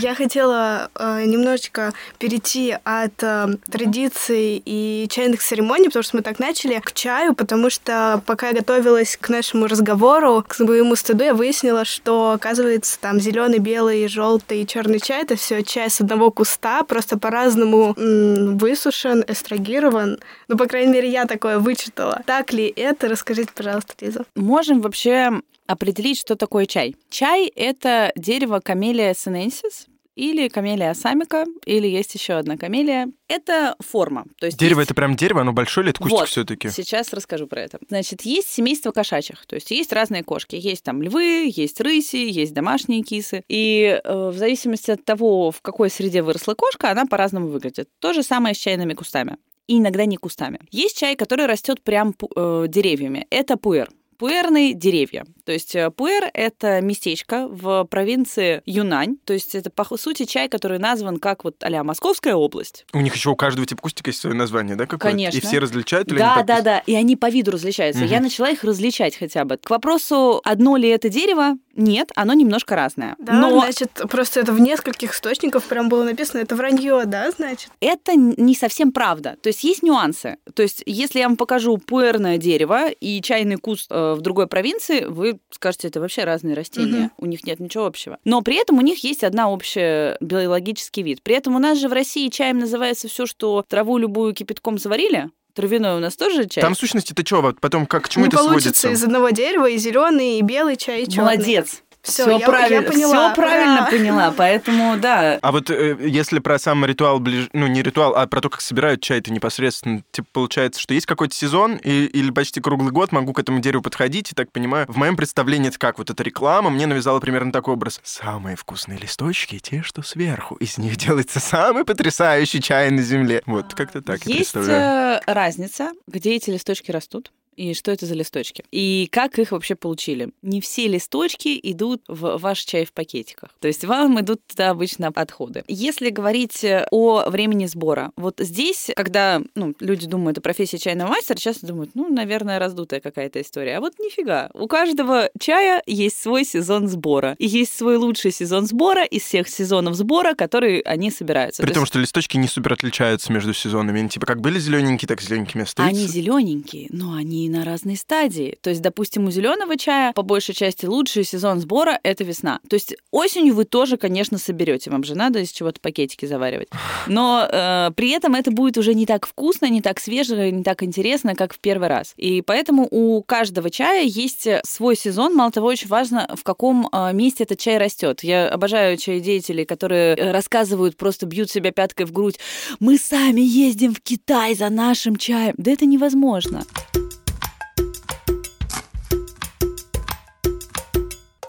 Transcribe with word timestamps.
Я 0.00 0.14
хотела 0.14 0.90
э, 0.94 1.24
немножечко 1.26 1.92
перейти 2.18 2.74
от 2.84 3.22
э, 3.22 3.48
традиций 3.70 4.62
и 4.64 5.06
чайных 5.10 5.42
церемоний, 5.42 5.88
потому 5.88 6.02
что 6.02 6.16
мы 6.16 6.22
так 6.22 6.38
начали, 6.38 6.80
к 6.80 6.92
чаю, 6.92 7.34
потому 7.34 7.68
что 7.68 8.22
пока 8.24 8.48
я 8.48 8.54
готовилась 8.54 9.18
к 9.20 9.28
нашему 9.28 9.66
разговору, 9.66 10.42
к 10.46 10.54
своему 10.54 10.96
стыду, 10.96 11.24
я 11.24 11.34
выяснила, 11.34 11.84
что, 11.84 12.32
оказывается, 12.32 12.98
там 12.98 13.20
зеленый, 13.20 13.58
белый, 13.58 14.08
желтый 14.08 14.62
и 14.62 14.66
черный 14.66 15.00
чай 15.00 15.22
это 15.22 15.36
все 15.36 15.62
чай 15.62 15.90
с 15.90 16.00
одного 16.00 16.30
куста, 16.30 16.82
просто 16.84 17.18
по-разному 17.18 17.94
высушен, 17.96 19.22
эстрагирован. 19.28 20.18
Ну, 20.50 20.56
по 20.56 20.66
крайней 20.66 20.92
мере, 20.92 21.08
я 21.08 21.26
такое 21.26 21.60
вычитала. 21.60 22.22
Так 22.26 22.52
ли 22.52 22.66
это? 22.74 23.08
Расскажите, 23.08 23.50
пожалуйста, 23.54 23.94
Лиза. 24.00 24.24
Можем 24.34 24.80
вообще 24.80 25.30
определить, 25.68 26.18
что 26.18 26.34
такое 26.34 26.66
чай. 26.66 26.96
Чай— 27.08 27.46
это 27.54 28.10
дерево 28.16 28.58
камелия 28.58 29.14
сененсис, 29.14 29.86
или 30.16 30.48
камелия 30.48 30.90
асамика, 30.90 31.46
или 31.64 31.86
есть 31.86 32.12
еще 32.14 32.32
одна 32.32 32.56
камелия. 32.56 33.12
Это 33.28 33.76
форма. 33.78 34.24
То 34.40 34.46
есть 34.46 34.58
Дерево 34.58 34.80
есть... 34.80 34.90
это 34.90 34.96
прям 34.96 35.14
дерево, 35.14 35.42
оно 35.42 35.52
большое 35.52 35.84
или 35.84 35.92
это 35.92 36.00
кустик 36.00 36.18
Вот. 36.18 36.28
все-таки? 36.28 36.68
Сейчас 36.70 37.12
расскажу 37.12 37.46
про 37.46 37.60
это. 37.60 37.78
Значит, 37.88 38.22
есть 38.22 38.50
семейство 38.50 38.90
кошачьих, 38.90 39.46
то 39.46 39.54
есть 39.54 39.70
есть 39.70 39.92
разные 39.92 40.24
кошки. 40.24 40.56
Есть 40.56 40.82
там 40.82 41.00
львы, 41.00 41.50
есть 41.54 41.80
рыси, 41.80 42.16
есть 42.16 42.52
домашние 42.52 43.02
кисы. 43.02 43.44
И 43.48 44.00
э, 44.02 44.30
в 44.30 44.36
зависимости 44.36 44.90
от 44.90 45.04
того, 45.04 45.52
в 45.52 45.62
какой 45.62 45.90
среде 45.90 46.22
выросла 46.22 46.54
кошка, 46.54 46.90
она 46.90 47.06
по-разному 47.06 47.46
выглядит. 47.46 47.88
То 48.00 48.12
же 48.12 48.24
самое 48.24 48.56
с 48.56 48.58
чайными 48.58 48.94
кустами. 48.94 49.36
И 49.70 49.78
иногда 49.78 50.04
не 50.04 50.16
кустами. 50.16 50.58
Есть 50.72 50.98
чай, 50.98 51.14
который 51.14 51.46
растет 51.46 51.80
прям 51.80 52.12
э, 52.34 52.64
деревьями. 52.66 53.28
Это 53.30 53.56
пуэр. 53.56 53.88
Пуэрные 54.18 54.74
деревья. 54.74 55.24
То 55.50 55.54
есть 55.54 55.74
э, 55.74 55.90
пуэр— 55.90 56.30
это 56.32 56.80
местечко 56.80 57.48
в 57.48 57.82
провинции 57.86 58.62
Юнань. 58.66 59.16
То 59.24 59.32
есть 59.32 59.56
это, 59.56 59.68
по 59.68 59.84
сути, 59.96 60.24
чай, 60.24 60.48
который 60.48 60.78
назван 60.78 61.18
как 61.18 61.42
вот 61.42 61.56
а 61.64 61.82
Московская 61.82 62.36
область. 62.36 62.86
У 62.92 63.00
них 63.00 63.16
еще 63.16 63.30
у 63.30 63.34
каждого 63.34 63.66
типа 63.66 63.82
кустика 63.82 64.10
есть 64.10 64.20
свое 64.20 64.36
название, 64.36 64.76
да, 64.76 64.84
какое-то? 64.84 65.08
Конечно. 65.08 65.36
И 65.36 65.40
все 65.40 65.58
различают 65.58 66.06
или 66.12 66.18
Да, 66.18 66.44
да, 66.44 66.60
да. 66.60 66.78
И 66.86 66.94
они 66.94 67.16
по 67.16 67.28
виду 67.28 67.50
различаются. 67.50 68.04
Мгм. 68.04 68.12
Я 68.12 68.20
начала 68.20 68.48
их 68.48 68.62
различать 68.62 69.16
хотя 69.16 69.44
бы. 69.44 69.56
К 69.56 69.70
вопросу, 69.70 70.40
одно 70.44 70.76
ли 70.76 70.88
это 70.88 71.08
дерево? 71.08 71.56
Нет, 71.74 72.12
оно 72.14 72.34
немножко 72.34 72.76
разное. 72.76 73.16
Да, 73.18 73.32
Но 73.32 73.60
значит, 73.62 73.90
просто 74.08 74.38
это 74.40 74.52
в 74.52 74.60
нескольких 74.60 75.14
источниках 75.14 75.64
прям 75.64 75.88
было 75.88 76.04
написано, 76.04 76.40
это 76.40 76.54
вранье, 76.54 77.04
да, 77.06 77.30
значит? 77.32 77.70
это 77.80 78.14
не 78.14 78.54
совсем 78.54 78.92
правда. 78.92 79.36
То 79.42 79.48
есть 79.48 79.64
есть 79.64 79.82
нюансы. 79.82 80.36
То 80.54 80.62
есть 80.62 80.82
если 80.86 81.18
я 81.18 81.26
вам 81.26 81.36
покажу 81.36 81.78
пуэрное 81.78 82.38
дерево 82.38 82.90
и 82.90 83.20
чайный 83.22 83.56
куст 83.56 83.86
э, 83.90 84.14
в 84.14 84.20
другой 84.20 84.46
провинции, 84.46 85.06
вы 85.06 85.39
скажете, 85.50 85.88
это 85.88 86.00
вообще 86.00 86.24
разные 86.24 86.54
растения. 86.54 86.98
Мгм. 86.98 87.12
У 87.18 87.26
них 87.26 87.44
нет 87.44 87.60
ничего 87.60 87.86
общего. 87.86 88.18
Но 88.24 88.42
при 88.42 88.56
этом 88.56 88.78
у 88.78 88.82
них 88.82 89.02
есть 89.04 89.24
одна 89.24 89.50
общая 89.50 90.16
биологический 90.20 91.02
вид. 91.02 91.22
При 91.22 91.34
этом 91.34 91.56
у 91.56 91.58
нас 91.58 91.78
же 91.78 91.88
в 91.88 91.92
России 91.92 92.28
чаем 92.28 92.58
называется 92.58 93.08
все, 93.08 93.26
что 93.26 93.64
траву 93.68 93.98
любую 93.98 94.34
кипятком 94.34 94.78
заварили. 94.78 95.30
Травяной 95.54 95.96
у 95.96 96.00
нас 96.00 96.16
тоже 96.16 96.46
чай. 96.48 96.62
Там 96.62 96.74
в 96.74 96.78
сущности 96.78 97.12
ты 97.12 97.24
что, 97.26 97.42
вот 97.42 97.60
потом 97.60 97.86
как 97.86 98.04
к 98.04 98.08
чему 98.08 98.24
Не 98.24 98.28
это 98.28 98.38
получится 98.38 98.82
сводится? 98.82 98.90
из 98.90 99.04
одного 99.04 99.30
дерева 99.30 99.68
и 99.68 99.76
зеленый, 99.78 100.38
и 100.38 100.42
белый 100.42 100.76
чай, 100.76 101.02
и 101.02 101.06
черный. 101.08 101.22
Молодец. 101.36 101.82
Всё, 102.02 102.24
Всё 102.24 102.38
я- 102.38 102.46
правильно, 102.46 102.80
я 102.82 102.82
поняла, 102.90 103.26
всё 103.28 103.34
правильно 103.34 103.82
ура. 103.82 103.86
поняла. 103.90 104.34
Поэтому 104.36 104.96
да, 104.96 105.38
А 105.42 105.52
вот 105.52 105.68
э, 105.70 105.96
если 106.00 106.38
про 106.38 106.58
сам 106.58 106.84
ритуал, 106.84 107.20
ближ... 107.20 107.48
ну 107.52 107.66
не 107.66 107.82
ритуал, 107.82 108.14
а 108.16 108.26
про 108.26 108.40
то, 108.40 108.48
как 108.48 108.60
собирают 108.62 109.02
чай, 109.02 109.18
это 109.18 109.30
непосредственно, 109.32 110.02
типа 110.10 110.28
получается, 110.32 110.80
что 110.80 110.94
есть 110.94 111.06
какой-то 111.06 111.34
сезон 111.34 111.76
и, 111.76 112.06
или 112.06 112.30
почти 112.30 112.60
круглый 112.60 112.90
год 112.90 113.12
могу 113.12 113.32
к 113.34 113.38
этому 113.38 113.60
дереву 113.60 113.82
подходить, 113.82 114.32
и 114.32 114.34
так 114.34 114.50
понимаю, 114.50 114.86
в 114.88 114.96
моем 114.96 115.16
представлении 115.16 115.68
это 115.68 115.78
как, 115.78 115.98
вот 115.98 116.08
эта 116.10 116.22
реклама 116.22 116.70
мне 116.70 116.86
навязала 116.86 117.20
примерно 117.20 117.52
такой 117.52 117.74
образ. 117.74 118.00
Самые 118.02 118.56
вкусные 118.56 118.98
листочки 118.98 119.58
те, 119.58 119.82
что 119.82 120.02
сверху, 120.02 120.54
из 120.56 120.78
них 120.78 120.96
делается 120.96 121.38
самый 121.40 121.84
потрясающий 121.84 122.62
чай 122.62 122.90
на 122.90 123.02
земле. 123.02 123.42
Вот, 123.46 123.74
как-то 123.74 124.00
так 124.00 124.24
я 124.24 124.36
есть 124.36 124.52
представляю. 124.52 125.20
э, 125.26 125.32
разница, 125.32 125.90
где 126.06 126.34
эти 126.36 126.48
листочки 126.50 126.90
растут. 126.90 127.30
И 127.60 127.74
что 127.74 127.92
это 127.92 128.06
за 128.06 128.14
листочки? 128.14 128.64
И 128.70 129.06
как 129.12 129.38
их 129.38 129.52
вообще 129.52 129.74
получили? 129.74 130.30
Не 130.40 130.62
все 130.62 130.88
листочки 130.88 131.60
идут 131.62 132.00
в 132.08 132.38
ваш 132.38 132.60
чай 132.60 132.86
в 132.86 132.92
пакетиках. 132.94 133.50
То 133.60 133.68
есть 133.68 133.84
вам 133.84 134.18
идут 134.18 134.40
туда 134.46 134.70
обычно 134.70 135.08
отходы. 135.08 135.62
Если 135.68 136.08
говорить 136.08 136.64
э, 136.64 136.86
о 136.90 137.28
времени 137.28 137.66
сбора, 137.66 138.12
вот 138.16 138.36
здесь, 138.38 138.90
когда 138.96 139.42
ну, 139.54 139.74
люди 139.78 140.06
думают 140.06 140.38
о 140.38 140.40
профессии 140.40 140.78
чайного 140.78 141.10
мастера, 141.10 141.36
часто 141.36 141.66
думают, 141.66 141.90
ну, 141.92 142.08
наверное, 142.08 142.58
раздутая 142.58 143.00
какая-то 143.00 143.42
история. 143.42 143.76
А 143.76 143.80
вот 143.80 143.98
нифига. 143.98 144.48
У 144.54 144.66
каждого 144.66 145.28
чая 145.38 145.82
есть 145.84 146.18
свой 146.18 146.46
сезон 146.46 146.88
сбора. 146.88 147.34
И 147.36 147.46
есть 147.46 147.76
свой 147.76 147.96
лучший 147.96 148.32
сезон 148.32 148.64
сбора 148.64 149.04
из 149.04 149.24
всех 149.24 149.50
сезонов 149.50 149.96
сбора, 149.96 150.34
которые 150.34 150.80
они 150.80 151.10
собираются. 151.10 151.60
При 151.60 151.68
То 151.68 151.74
том, 151.74 151.82
есть 151.82 151.92
что 151.92 151.98
листочки 151.98 152.38
не 152.38 152.48
супер 152.48 152.72
отличаются 152.72 153.30
между 153.30 153.52
сезонами. 153.52 154.00
Они 154.00 154.08
типа 154.08 154.24
как 154.24 154.40
были 154.40 154.58
зелененькие, 154.58 155.06
так 155.06 155.20
зелененькими 155.20 155.64
остаются. 155.64 155.94
Они 155.94 156.08
зелененькие, 156.08 156.86
но 156.88 157.12
они 157.12 157.49
на 157.50 157.64
разной 157.64 157.96
стадии. 157.96 158.56
То 158.62 158.70
есть, 158.70 158.82
допустим, 158.82 159.26
у 159.26 159.30
зеленого 159.30 159.76
чая 159.76 160.12
по 160.12 160.22
большей 160.22 160.54
части 160.54 160.86
лучший 160.86 161.24
сезон 161.24 161.60
сбора 161.60 161.98
это 162.02 162.24
весна. 162.24 162.60
То 162.68 162.74
есть 162.74 162.94
осенью 163.10 163.54
вы 163.54 163.64
тоже, 163.64 163.96
конечно, 163.96 164.38
соберете. 164.38 164.90
Вам 164.90 165.04
же 165.04 165.14
надо 165.14 165.40
из 165.40 165.50
чего-то 165.50 165.80
пакетики 165.80 166.26
заваривать. 166.26 166.68
Но 167.06 167.46
э, 167.50 167.90
при 167.94 168.10
этом 168.10 168.34
это 168.34 168.50
будет 168.50 168.78
уже 168.78 168.94
не 168.94 169.06
так 169.06 169.26
вкусно, 169.26 169.66
не 169.66 169.82
так 169.82 170.00
свеже, 170.00 170.50
не 170.50 170.62
так 170.62 170.82
интересно, 170.82 171.34
как 171.34 171.52
в 171.54 171.58
первый 171.58 171.88
раз. 171.88 172.14
И 172.16 172.42
поэтому 172.42 172.86
у 172.90 173.22
каждого 173.22 173.70
чая 173.70 174.04
есть 174.04 174.46
свой 174.64 174.96
сезон. 174.96 175.34
Мало 175.34 175.50
того, 175.50 175.66
очень 175.66 175.88
важно, 175.88 176.28
в 176.36 176.42
каком 176.42 176.88
э, 176.90 177.12
месте 177.12 177.44
этот 177.44 177.58
чай 177.58 177.78
растет. 177.78 178.22
Я 178.22 178.48
обожаю 178.48 178.96
чаедеятелей, 178.96 179.64
которые 179.64 180.14
рассказывают, 180.32 180.96
просто 180.96 181.26
бьют 181.26 181.50
себя 181.50 181.72
пяткой 181.72 182.06
в 182.06 182.12
грудь. 182.12 182.38
Мы 182.78 182.98
сами 182.98 183.40
ездим 183.40 183.94
в 183.94 184.00
Китай 184.00 184.54
за 184.54 184.68
нашим 184.70 185.16
чаем. 185.16 185.54
Да 185.56 185.72
это 185.72 185.86
невозможно. 185.86 186.64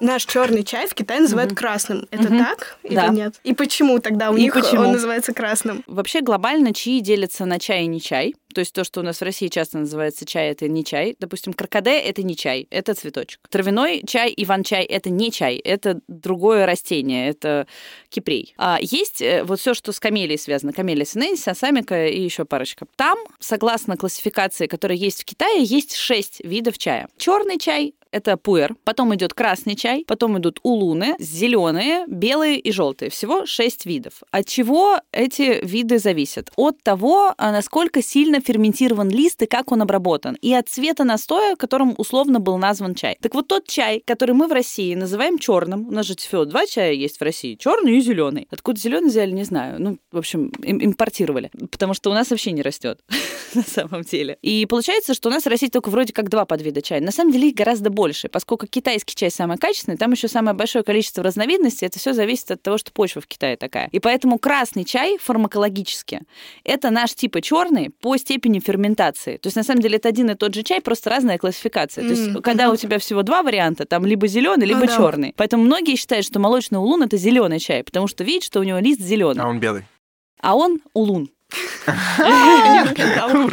Наш 0.01 0.25
черный 0.25 0.63
чай 0.63 0.87
в 0.87 0.95
Китае 0.95 1.21
называют 1.21 1.53
красным. 1.53 2.07
Это 2.09 2.27
так 2.27 2.77
или 2.81 2.95
Да. 2.95 3.07
нет? 3.09 3.35
И 3.43 3.53
почему 3.53 3.99
тогда 3.99 4.31
у 4.31 4.35
И 4.35 4.41
них 4.41 4.53
почему? 4.53 4.81
он 4.81 4.91
называется 4.93 5.31
красным? 5.31 5.83
Вообще 5.85 6.21
глобально 6.21 6.73
чаи 6.73 6.99
делятся 7.01 7.45
на 7.45 7.59
чай 7.59 7.83
и 7.83 7.87
не 7.87 8.01
чай. 8.01 8.33
То 8.53 8.59
есть 8.59 8.73
то, 8.73 8.83
что 8.83 8.99
у 8.99 9.03
нас 9.03 9.19
в 9.19 9.23
России 9.23 9.47
часто 9.47 9.77
называется 9.77 10.25
чай, 10.25 10.49
это 10.49 10.67
не 10.67 10.83
чай. 10.83 11.15
Допустим, 11.19 11.53
крокоде— 11.53 11.97
это 11.99 12.23
не 12.23 12.35
чай, 12.35 12.67
это 12.71 12.93
цветочек. 12.95 13.39
Травяной 13.49 14.01
чай, 14.05 14.33
иван-чай— 14.35 14.83
это 14.89 15.09
не 15.09 15.31
чай, 15.31 15.55
это 15.57 16.01
другое 16.07 16.65
растение, 16.65 17.29
это 17.29 17.67
кипрей. 18.09 18.53
А 18.57 18.79
есть 18.81 19.21
э, 19.21 19.43
вот 19.43 19.59
все, 19.59 19.73
что 19.75 19.91
с 19.93 19.99
камелией 19.99 20.37
связано. 20.39 20.73
Камелия 20.73 21.05
синенсис, 21.05 21.47
асамика 21.47 22.07
и 22.07 22.19
еще 22.19 22.43
парочка. 22.43 22.87
Там, 22.97 23.17
согласно 23.39 23.95
классификации, 23.95 24.65
которая 24.67 24.97
есть 24.97 25.21
в 25.21 25.25
Китае, 25.25 25.63
есть 25.63 25.95
шесть 25.95 26.41
видов 26.43 26.77
чая. 26.77 27.07
Черный 27.17 27.59
чай 27.59 27.93
это 28.11 28.37
пуэр, 28.37 28.75
потом 28.83 29.13
идет 29.15 29.33
красный 29.33 29.75
чай, 29.75 30.03
потом 30.07 30.37
идут 30.37 30.59
улуны, 30.63 31.15
зеленые, 31.19 32.05
белые 32.07 32.59
и 32.59 32.71
желтые. 32.71 33.09
Всего 33.09 33.45
шесть 33.45 33.85
видов. 33.85 34.23
От 34.31 34.47
чего 34.47 34.99
эти 35.11 35.65
виды 35.65 35.99
зависят? 35.99 36.51
От 36.55 36.81
того, 36.83 37.33
а, 37.37 37.51
насколько 37.51 38.01
сильно 38.01 38.41
ферментирован 38.41 39.09
лист 39.09 39.41
и 39.41 39.45
как 39.45 39.71
он 39.71 39.81
обработан, 39.81 40.37
и 40.41 40.53
от 40.53 40.69
цвета 40.69 41.03
настоя, 41.03 41.55
которым 41.55 41.95
условно 41.97 42.39
был 42.39 42.57
назван 42.57 42.95
чай. 42.95 43.17
Так 43.21 43.33
вот 43.33 43.47
тот 43.47 43.67
чай, 43.67 44.03
который 44.05 44.35
мы 44.35 44.47
в 44.47 44.51
России 44.51 44.93
называем 44.95 45.37
черным, 45.37 45.87
у 45.87 45.91
нас 45.91 46.05
же 46.05 46.15
всего 46.15 46.45
два 46.45 46.65
чая 46.65 46.93
есть 46.93 47.19
в 47.19 47.23
России, 47.23 47.55
черный 47.55 47.97
и 47.97 48.01
зеленый. 48.01 48.47
Откуда 48.51 48.79
зеленый 48.79 49.09
взяли, 49.09 49.31
не 49.31 49.43
знаю. 49.43 49.81
Ну, 49.81 49.97
в 50.11 50.17
общем, 50.17 50.49
им- 50.63 50.83
импортировали, 50.83 51.51
потому 51.71 51.93
что 51.93 52.09
у 52.09 52.13
нас 52.13 52.29
вообще 52.29 52.51
не 52.51 52.61
растет 52.61 52.99
на 53.55 53.63
самом 53.63 54.01
деле. 54.03 54.37
И 54.41 54.65
получается, 54.65 55.13
что 55.13 55.29
у 55.29 55.31
нас 55.31 55.43
в 55.43 55.47
России 55.47 55.67
только 55.67 55.89
вроде 55.89 56.13
как 56.13 56.29
два 56.29 56.45
подвида 56.45 56.81
чая. 56.81 57.01
На 57.01 57.11
самом 57.11 57.31
деле 57.31 57.49
их 57.49 57.55
гораздо 57.55 57.89
больше, 57.89 58.00
поскольку 58.29 58.67
китайский 58.67 59.15
чай 59.15 59.31
самый 59.31 59.57
качественный, 59.57 59.97
там 59.97 60.11
еще 60.11 60.27
самое 60.27 60.55
большое 60.55 60.83
количество 60.83 61.23
разновидностей, 61.23 61.87
это 61.87 61.99
все 61.99 62.13
зависит 62.13 62.51
от 62.51 62.61
того, 62.61 62.77
что 62.77 62.91
почва 62.91 63.21
в 63.21 63.27
Китае 63.27 63.57
такая. 63.57 63.87
И 63.91 63.99
поэтому 63.99 64.39
красный 64.39 64.83
чай 64.85 65.17
фармакологически 65.17 66.21
это 66.63 66.89
наш 66.89 67.13
типа 67.13 67.41
черный 67.41 67.89
по 67.89 68.15
степени 68.17 68.59
ферментации. 68.59 69.37
То 69.37 69.47
есть 69.47 69.55
на 69.55 69.63
самом 69.63 69.81
деле 69.81 69.97
это 69.97 70.09
один 70.09 70.29
и 70.31 70.35
тот 70.35 70.53
же 70.53 70.63
чай, 70.63 70.81
просто 70.81 71.09
разная 71.09 71.37
классификация. 71.37 72.03
То 72.07 72.13
есть 72.13 72.41
когда 72.43 72.69
у 72.71 72.75
тебя 72.75 72.99
всего 72.99 73.23
два 73.23 73.43
варианта, 73.43 73.85
там 73.85 74.05
либо 74.05 74.27
зеленый, 74.27 74.65
либо 74.65 74.81
Ну 74.81 74.87
да. 74.87 74.97
черный. 74.97 75.33
Поэтому 75.37 75.63
многие 75.63 75.95
считают, 75.95 76.25
что 76.25 76.39
молочный 76.39 76.79
улун 76.79 77.03
это 77.03 77.17
зеленый 77.17 77.59
чай, 77.59 77.83
потому 77.83 78.07
что 78.07 78.23
видят, 78.23 78.43
что 78.43 78.59
у 78.59 78.63
него 78.63 78.79
лист 78.79 79.01
зеленый, 79.01 79.43
А 79.43 79.47
он 79.47 79.59
белый. 79.59 79.83
а 80.39 80.55
он 80.55 80.79
улун. 80.93 81.29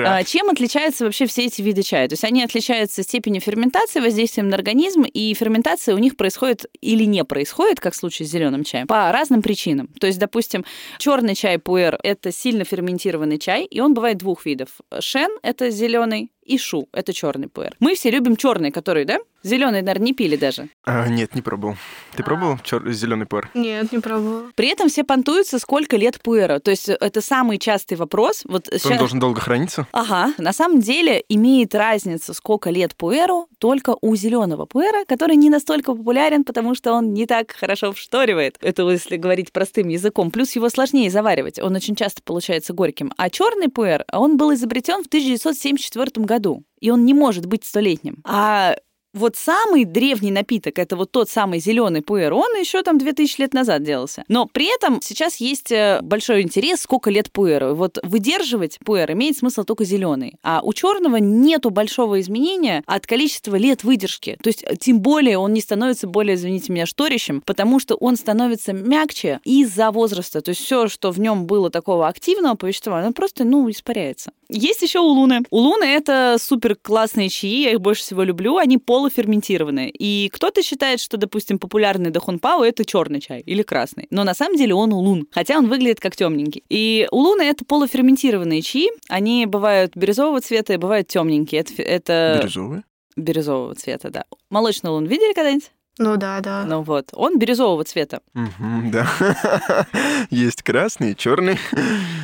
А, 0.05 0.25
Чем 0.25 0.51
отличаются 0.51 1.05
вообще 1.05 1.27
все 1.27 1.47
эти 1.47 1.63
виды 1.63 1.83
чая? 1.83 2.09
То 2.09 2.15
есть 2.15 2.25
они 2.25 2.43
отличаются 2.43 3.03
степенью 3.03 3.41
ферментации, 3.41 4.01
воздействием 4.01 4.49
на 4.49 4.57
организм, 4.57 5.03
и 5.03 5.35
ферментация 5.35 5.95
у 5.95 5.99
них 5.99 6.17
происходит 6.17 6.67
или 6.81 7.05
не 7.05 7.25
происходит, 7.25 7.81
как 7.81 7.95
в 7.95 7.97
случае 7.97 8.29
с 8.29 8.31
зеленым 8.31 8.65
чаем, 8.65 8.87
по 8.87 9.11
разным 9.13 9.43
причинам. 9.43 9.89
То 10.01 10.07
есть, 10.07 10.19
допустим, 10.19 10.65
черный 10.99 11.35
чай 11.35 11.59
пуэр 11.59 11.99
это 12.03 12.33
сильно 12.33 12.65
ферментированный 12.65 13.39
чай, 13.39 13.65
и 13.65 13.81
он 13.81 13.95
бывает 13.95 14.19
двух 14.19 14.47
видов. 14.47 14.69
Шен 15.01 15.31
это 15.43 15.71
зеленый, 15.71 16.31
и 16.49 16.59
шу. 16.59 16.89
Это 16.93 17.13
черный 17.13 17.49
пуэр. 17.49 17.75
Мы 17.81 17.95
все 17.95 18.11
любим 18.11 18.37
черный, 18.37 18.71
который, 18.71 19.05
да? 19.05 19.19
Зеленый, 19.45 19.83
наверное, 19.83 20.07
не 20.07 20.15
пили 20.15 20.35
даже. 20.37 20.69
А, 20.85 21.07
нет, 21.09 21.35
не 21.37 21.43
пробовал. 21.43 21.77
Ты 22.17 22.25
пробовал 22.25 22.59
чер... 22.65 22.91
зеленый 22.91 23.27
пуэр? 23.27 23.51
Нет, 23.55 23.93
не 23.93 24.01
пробовала. 24.01 24.51
При 24.57 24.69
этом 24.69 24.89
все 24.89 25.05
понтуются, 25.05 25.61
сколько 25.61 25.97
лет 25.97 26.21
пуэра. 26.21 26.59
То 26.59 26.73
есть 26.73 26.89
это 26.89 27.21
самый 27.21 27.59
частый 27.59 27.97
вопрос. 27.97 28.43
Вот 28.45 28.69
Он 28.73 28.79
ща- 28.79 28.99
должен 28.99 29.21
долго 29.21 29.41
храниться? 29.41 29.87
Ага, 29.93 30.35
на 30.39 30.53
самом 30.53 30.81
деле 30.81 31.23
имеет 31.29 31.75
разницу, 31.75 32.35
сколько 32.35 32.71
лет 32.71 32.97
пуэру, 32.97 33.49
только 33.59 33.97
у 34.01 34.17
зеленого 34.17 34.67
пуэра, 34.67 35.05
который 35.07 35.37
не 35.37 35.51
настолько 35.51 35.95
популярен, 35.95 36.43
потому 36.43 36.75
что 36.75 36.93
он 36.93 37.13
не 37.15 37.27
так 37.27 37.53
хорошо 37.53 37.93
вшторивает. 37.93 38.59
Это 38.61 38.83
если 38.91 39.17
говорить 39.17 39.53
простым 39.53 39.89
языком. 39.89 40.33
Плюс 40.33 40.57
его 40.57 40.69
сложнее 40.69 41.11
заваривать. 41.11 41.61
Он 41.61 41.77
очень 41.77 41.95
часто 41.95 42.23
получается 42.23 42.73
горьким. 42.73 43.13
А 43.17 43.31
черный 43.31 43.69
пуэр, 43.69 44.05
он 44.13 44.37
был 44.37 44.53
изобретен 44.53 45.05
в 45.05 45.07
1974 45.07 46.25
году. 46.27 46.38
И 46.81 46.91
он 46.91 47.05
не 47.05 47.15
может 47.15 47.47
быть 47.47 47.65
столетним. 47.65 48.23
А 48.25 48.77
вот 49.15 49.37
самый 49.37 49.85
древний 49.85 50.31
напиток, 50.31 50.79
это 50.79 50.97
вот 50.97 51.11
тот 51.11 51.31
самый 51.31 51.61
зеленый 51.61 52.03
пуэр, 52.03 52.33
он 52.33 52.55
еще 52.57 52.83
там 52.83 52.99
2000 52.99 53.41
лет 53.41 53.55
назад 53.55 53.83
делался. 53.83 54.25
Но 54.29 54.47
при 54.47 54.73
этом 54.73 55.01
сейчас 55.03 55.37
есть 55.37 55.73
э, 55.73 56.01
большой 56.03 56.43
интерес, 56.43 56.83
сколько 56.83 57.11
лет 57.11 57.33
пуэру. 57.33 57.75
Вот 57.75 57.99
выдерживать 58.03 58.79
пуэр 58.85 59.13
имеет 59.13 59.39
смысл 59.39 59.65
только 59.65 59.85
зеленый. 59.85 60.37
А 60.43 60.61
у 60.63 60.73
черного 60.73 61.17
нету 61.17 61.71
большого 61.71 62.21
изменения 62.21 62.83
от 62.87 63.07
количества 63.07 63.57
лет 63.57 63.83
выдержки. 63.83 64.39
То 64.43 64.49
есть, 64.49 64.63
э, 64.63 64.77
тем 64.77 65.01
более, 65.01 65.39
он 65.39 65.53
не 65.53 65.61
становится 65.61 66.07
более, 66.07 66.35
извините 66.37 66.73
меня, 66.73 66.87
шторищем, 66.87 67.41
потому 67.41 67.81
что 67.81 67.97
он 67.97 68.17
становится 68.17 68.73
мягче 68.73 69.41
из-за 69.45 69.91
возраста. 69.91 70.43
То 70.43 70.51
есть 70.51 70.63
все, 70.63 70.89
что 70.89 71.11
в 71.11 71.19
нем 71.19 71.47
было 71.47 71.71
такого 71.71 72.09
активного 72.09 72.57
по 72.57 72.67
веществу, 72.67 72.93
оно 72.93 73.13
просто, 73.13 73.45
ну, 73.45 73.71
испаряется. 73.71 74.33
Есть 74.51 74.83
еще 74.83 75.01
у 75.01 75.09
Луны. 75.09 75.41
У 75.51 75.59
Луны 75.59 75.85
это 75.85 76.37
супер 76.41 76.75
классные 76.75 77.29
чаи, 77.29 77.65
я 77.65 77.73
их 77.73 77.81
больше 77.81 78.03
всего 78.03 78.23
люблю. 78.23 78.57
Они 78.57 78.79
полуферментированные. 78.79 79.91
И 79.91 80.31
кто-то 80.33 80.63
считает, 80.63 81.01
что, 81.01 81.17
допустим, 81.17 81.59
популярный 81.59 82.11
Дахунпао 82.11 82.65
это 82.65 82.85
черный 82.85 83.21
чай 83.21 83.41
или 83.41 83.63
красный. 83.63 84.07
Но 84.11 84.25
на 84.25 84.35
самом 84.35 84.57
деле 84.57 84.75
он 84.75 84.93
улун, 84.93 85.27
хотя 85.31 85.59
он 85.59 85.69
выглядит 85.69 86.01
как 86.01 86.17
темненький. 86.17 86.65
И 86.69 87.07
у 87.11 87.19
Луны 87.19 87.43
это 87.43 87.65
полуферментированные 87.65 88.63
чаи. 88.63 88.89
Они 89.09 89.45
бывают 89.47 89.95
бирюзового 89.95 90.41
цвета 90.41 90.75
и 90.75 90.79
бывают 90.79 91.09
темненькие. 91.09 91.61
Это, 91.61 91.83
это 91.83 92.39
Бирюзовый? 92.41 92.83
бирюзового 93.17 93.75
цвета, 93.75 94.11
да. 94.11 94.25
Молочный 94.51 94.91
лун 94.91 95.07
видели 95.07 95.33
когда-нибудь? 95.35 95.71
Ну 95.99 96.17
да, 96.17 96.41
да. 96.41 96.65
Ну 96.65 96.83
вот, 96.83 97.09
он 97.13 97.39
бирюзового 97.39 97.85
цвета. 97.85 98.21
Мгм, 98.35 98.91
да. 98.91 99.07
Есть 100.31 100.63
красный, 100.63 101.15
черный. 101.15 101.59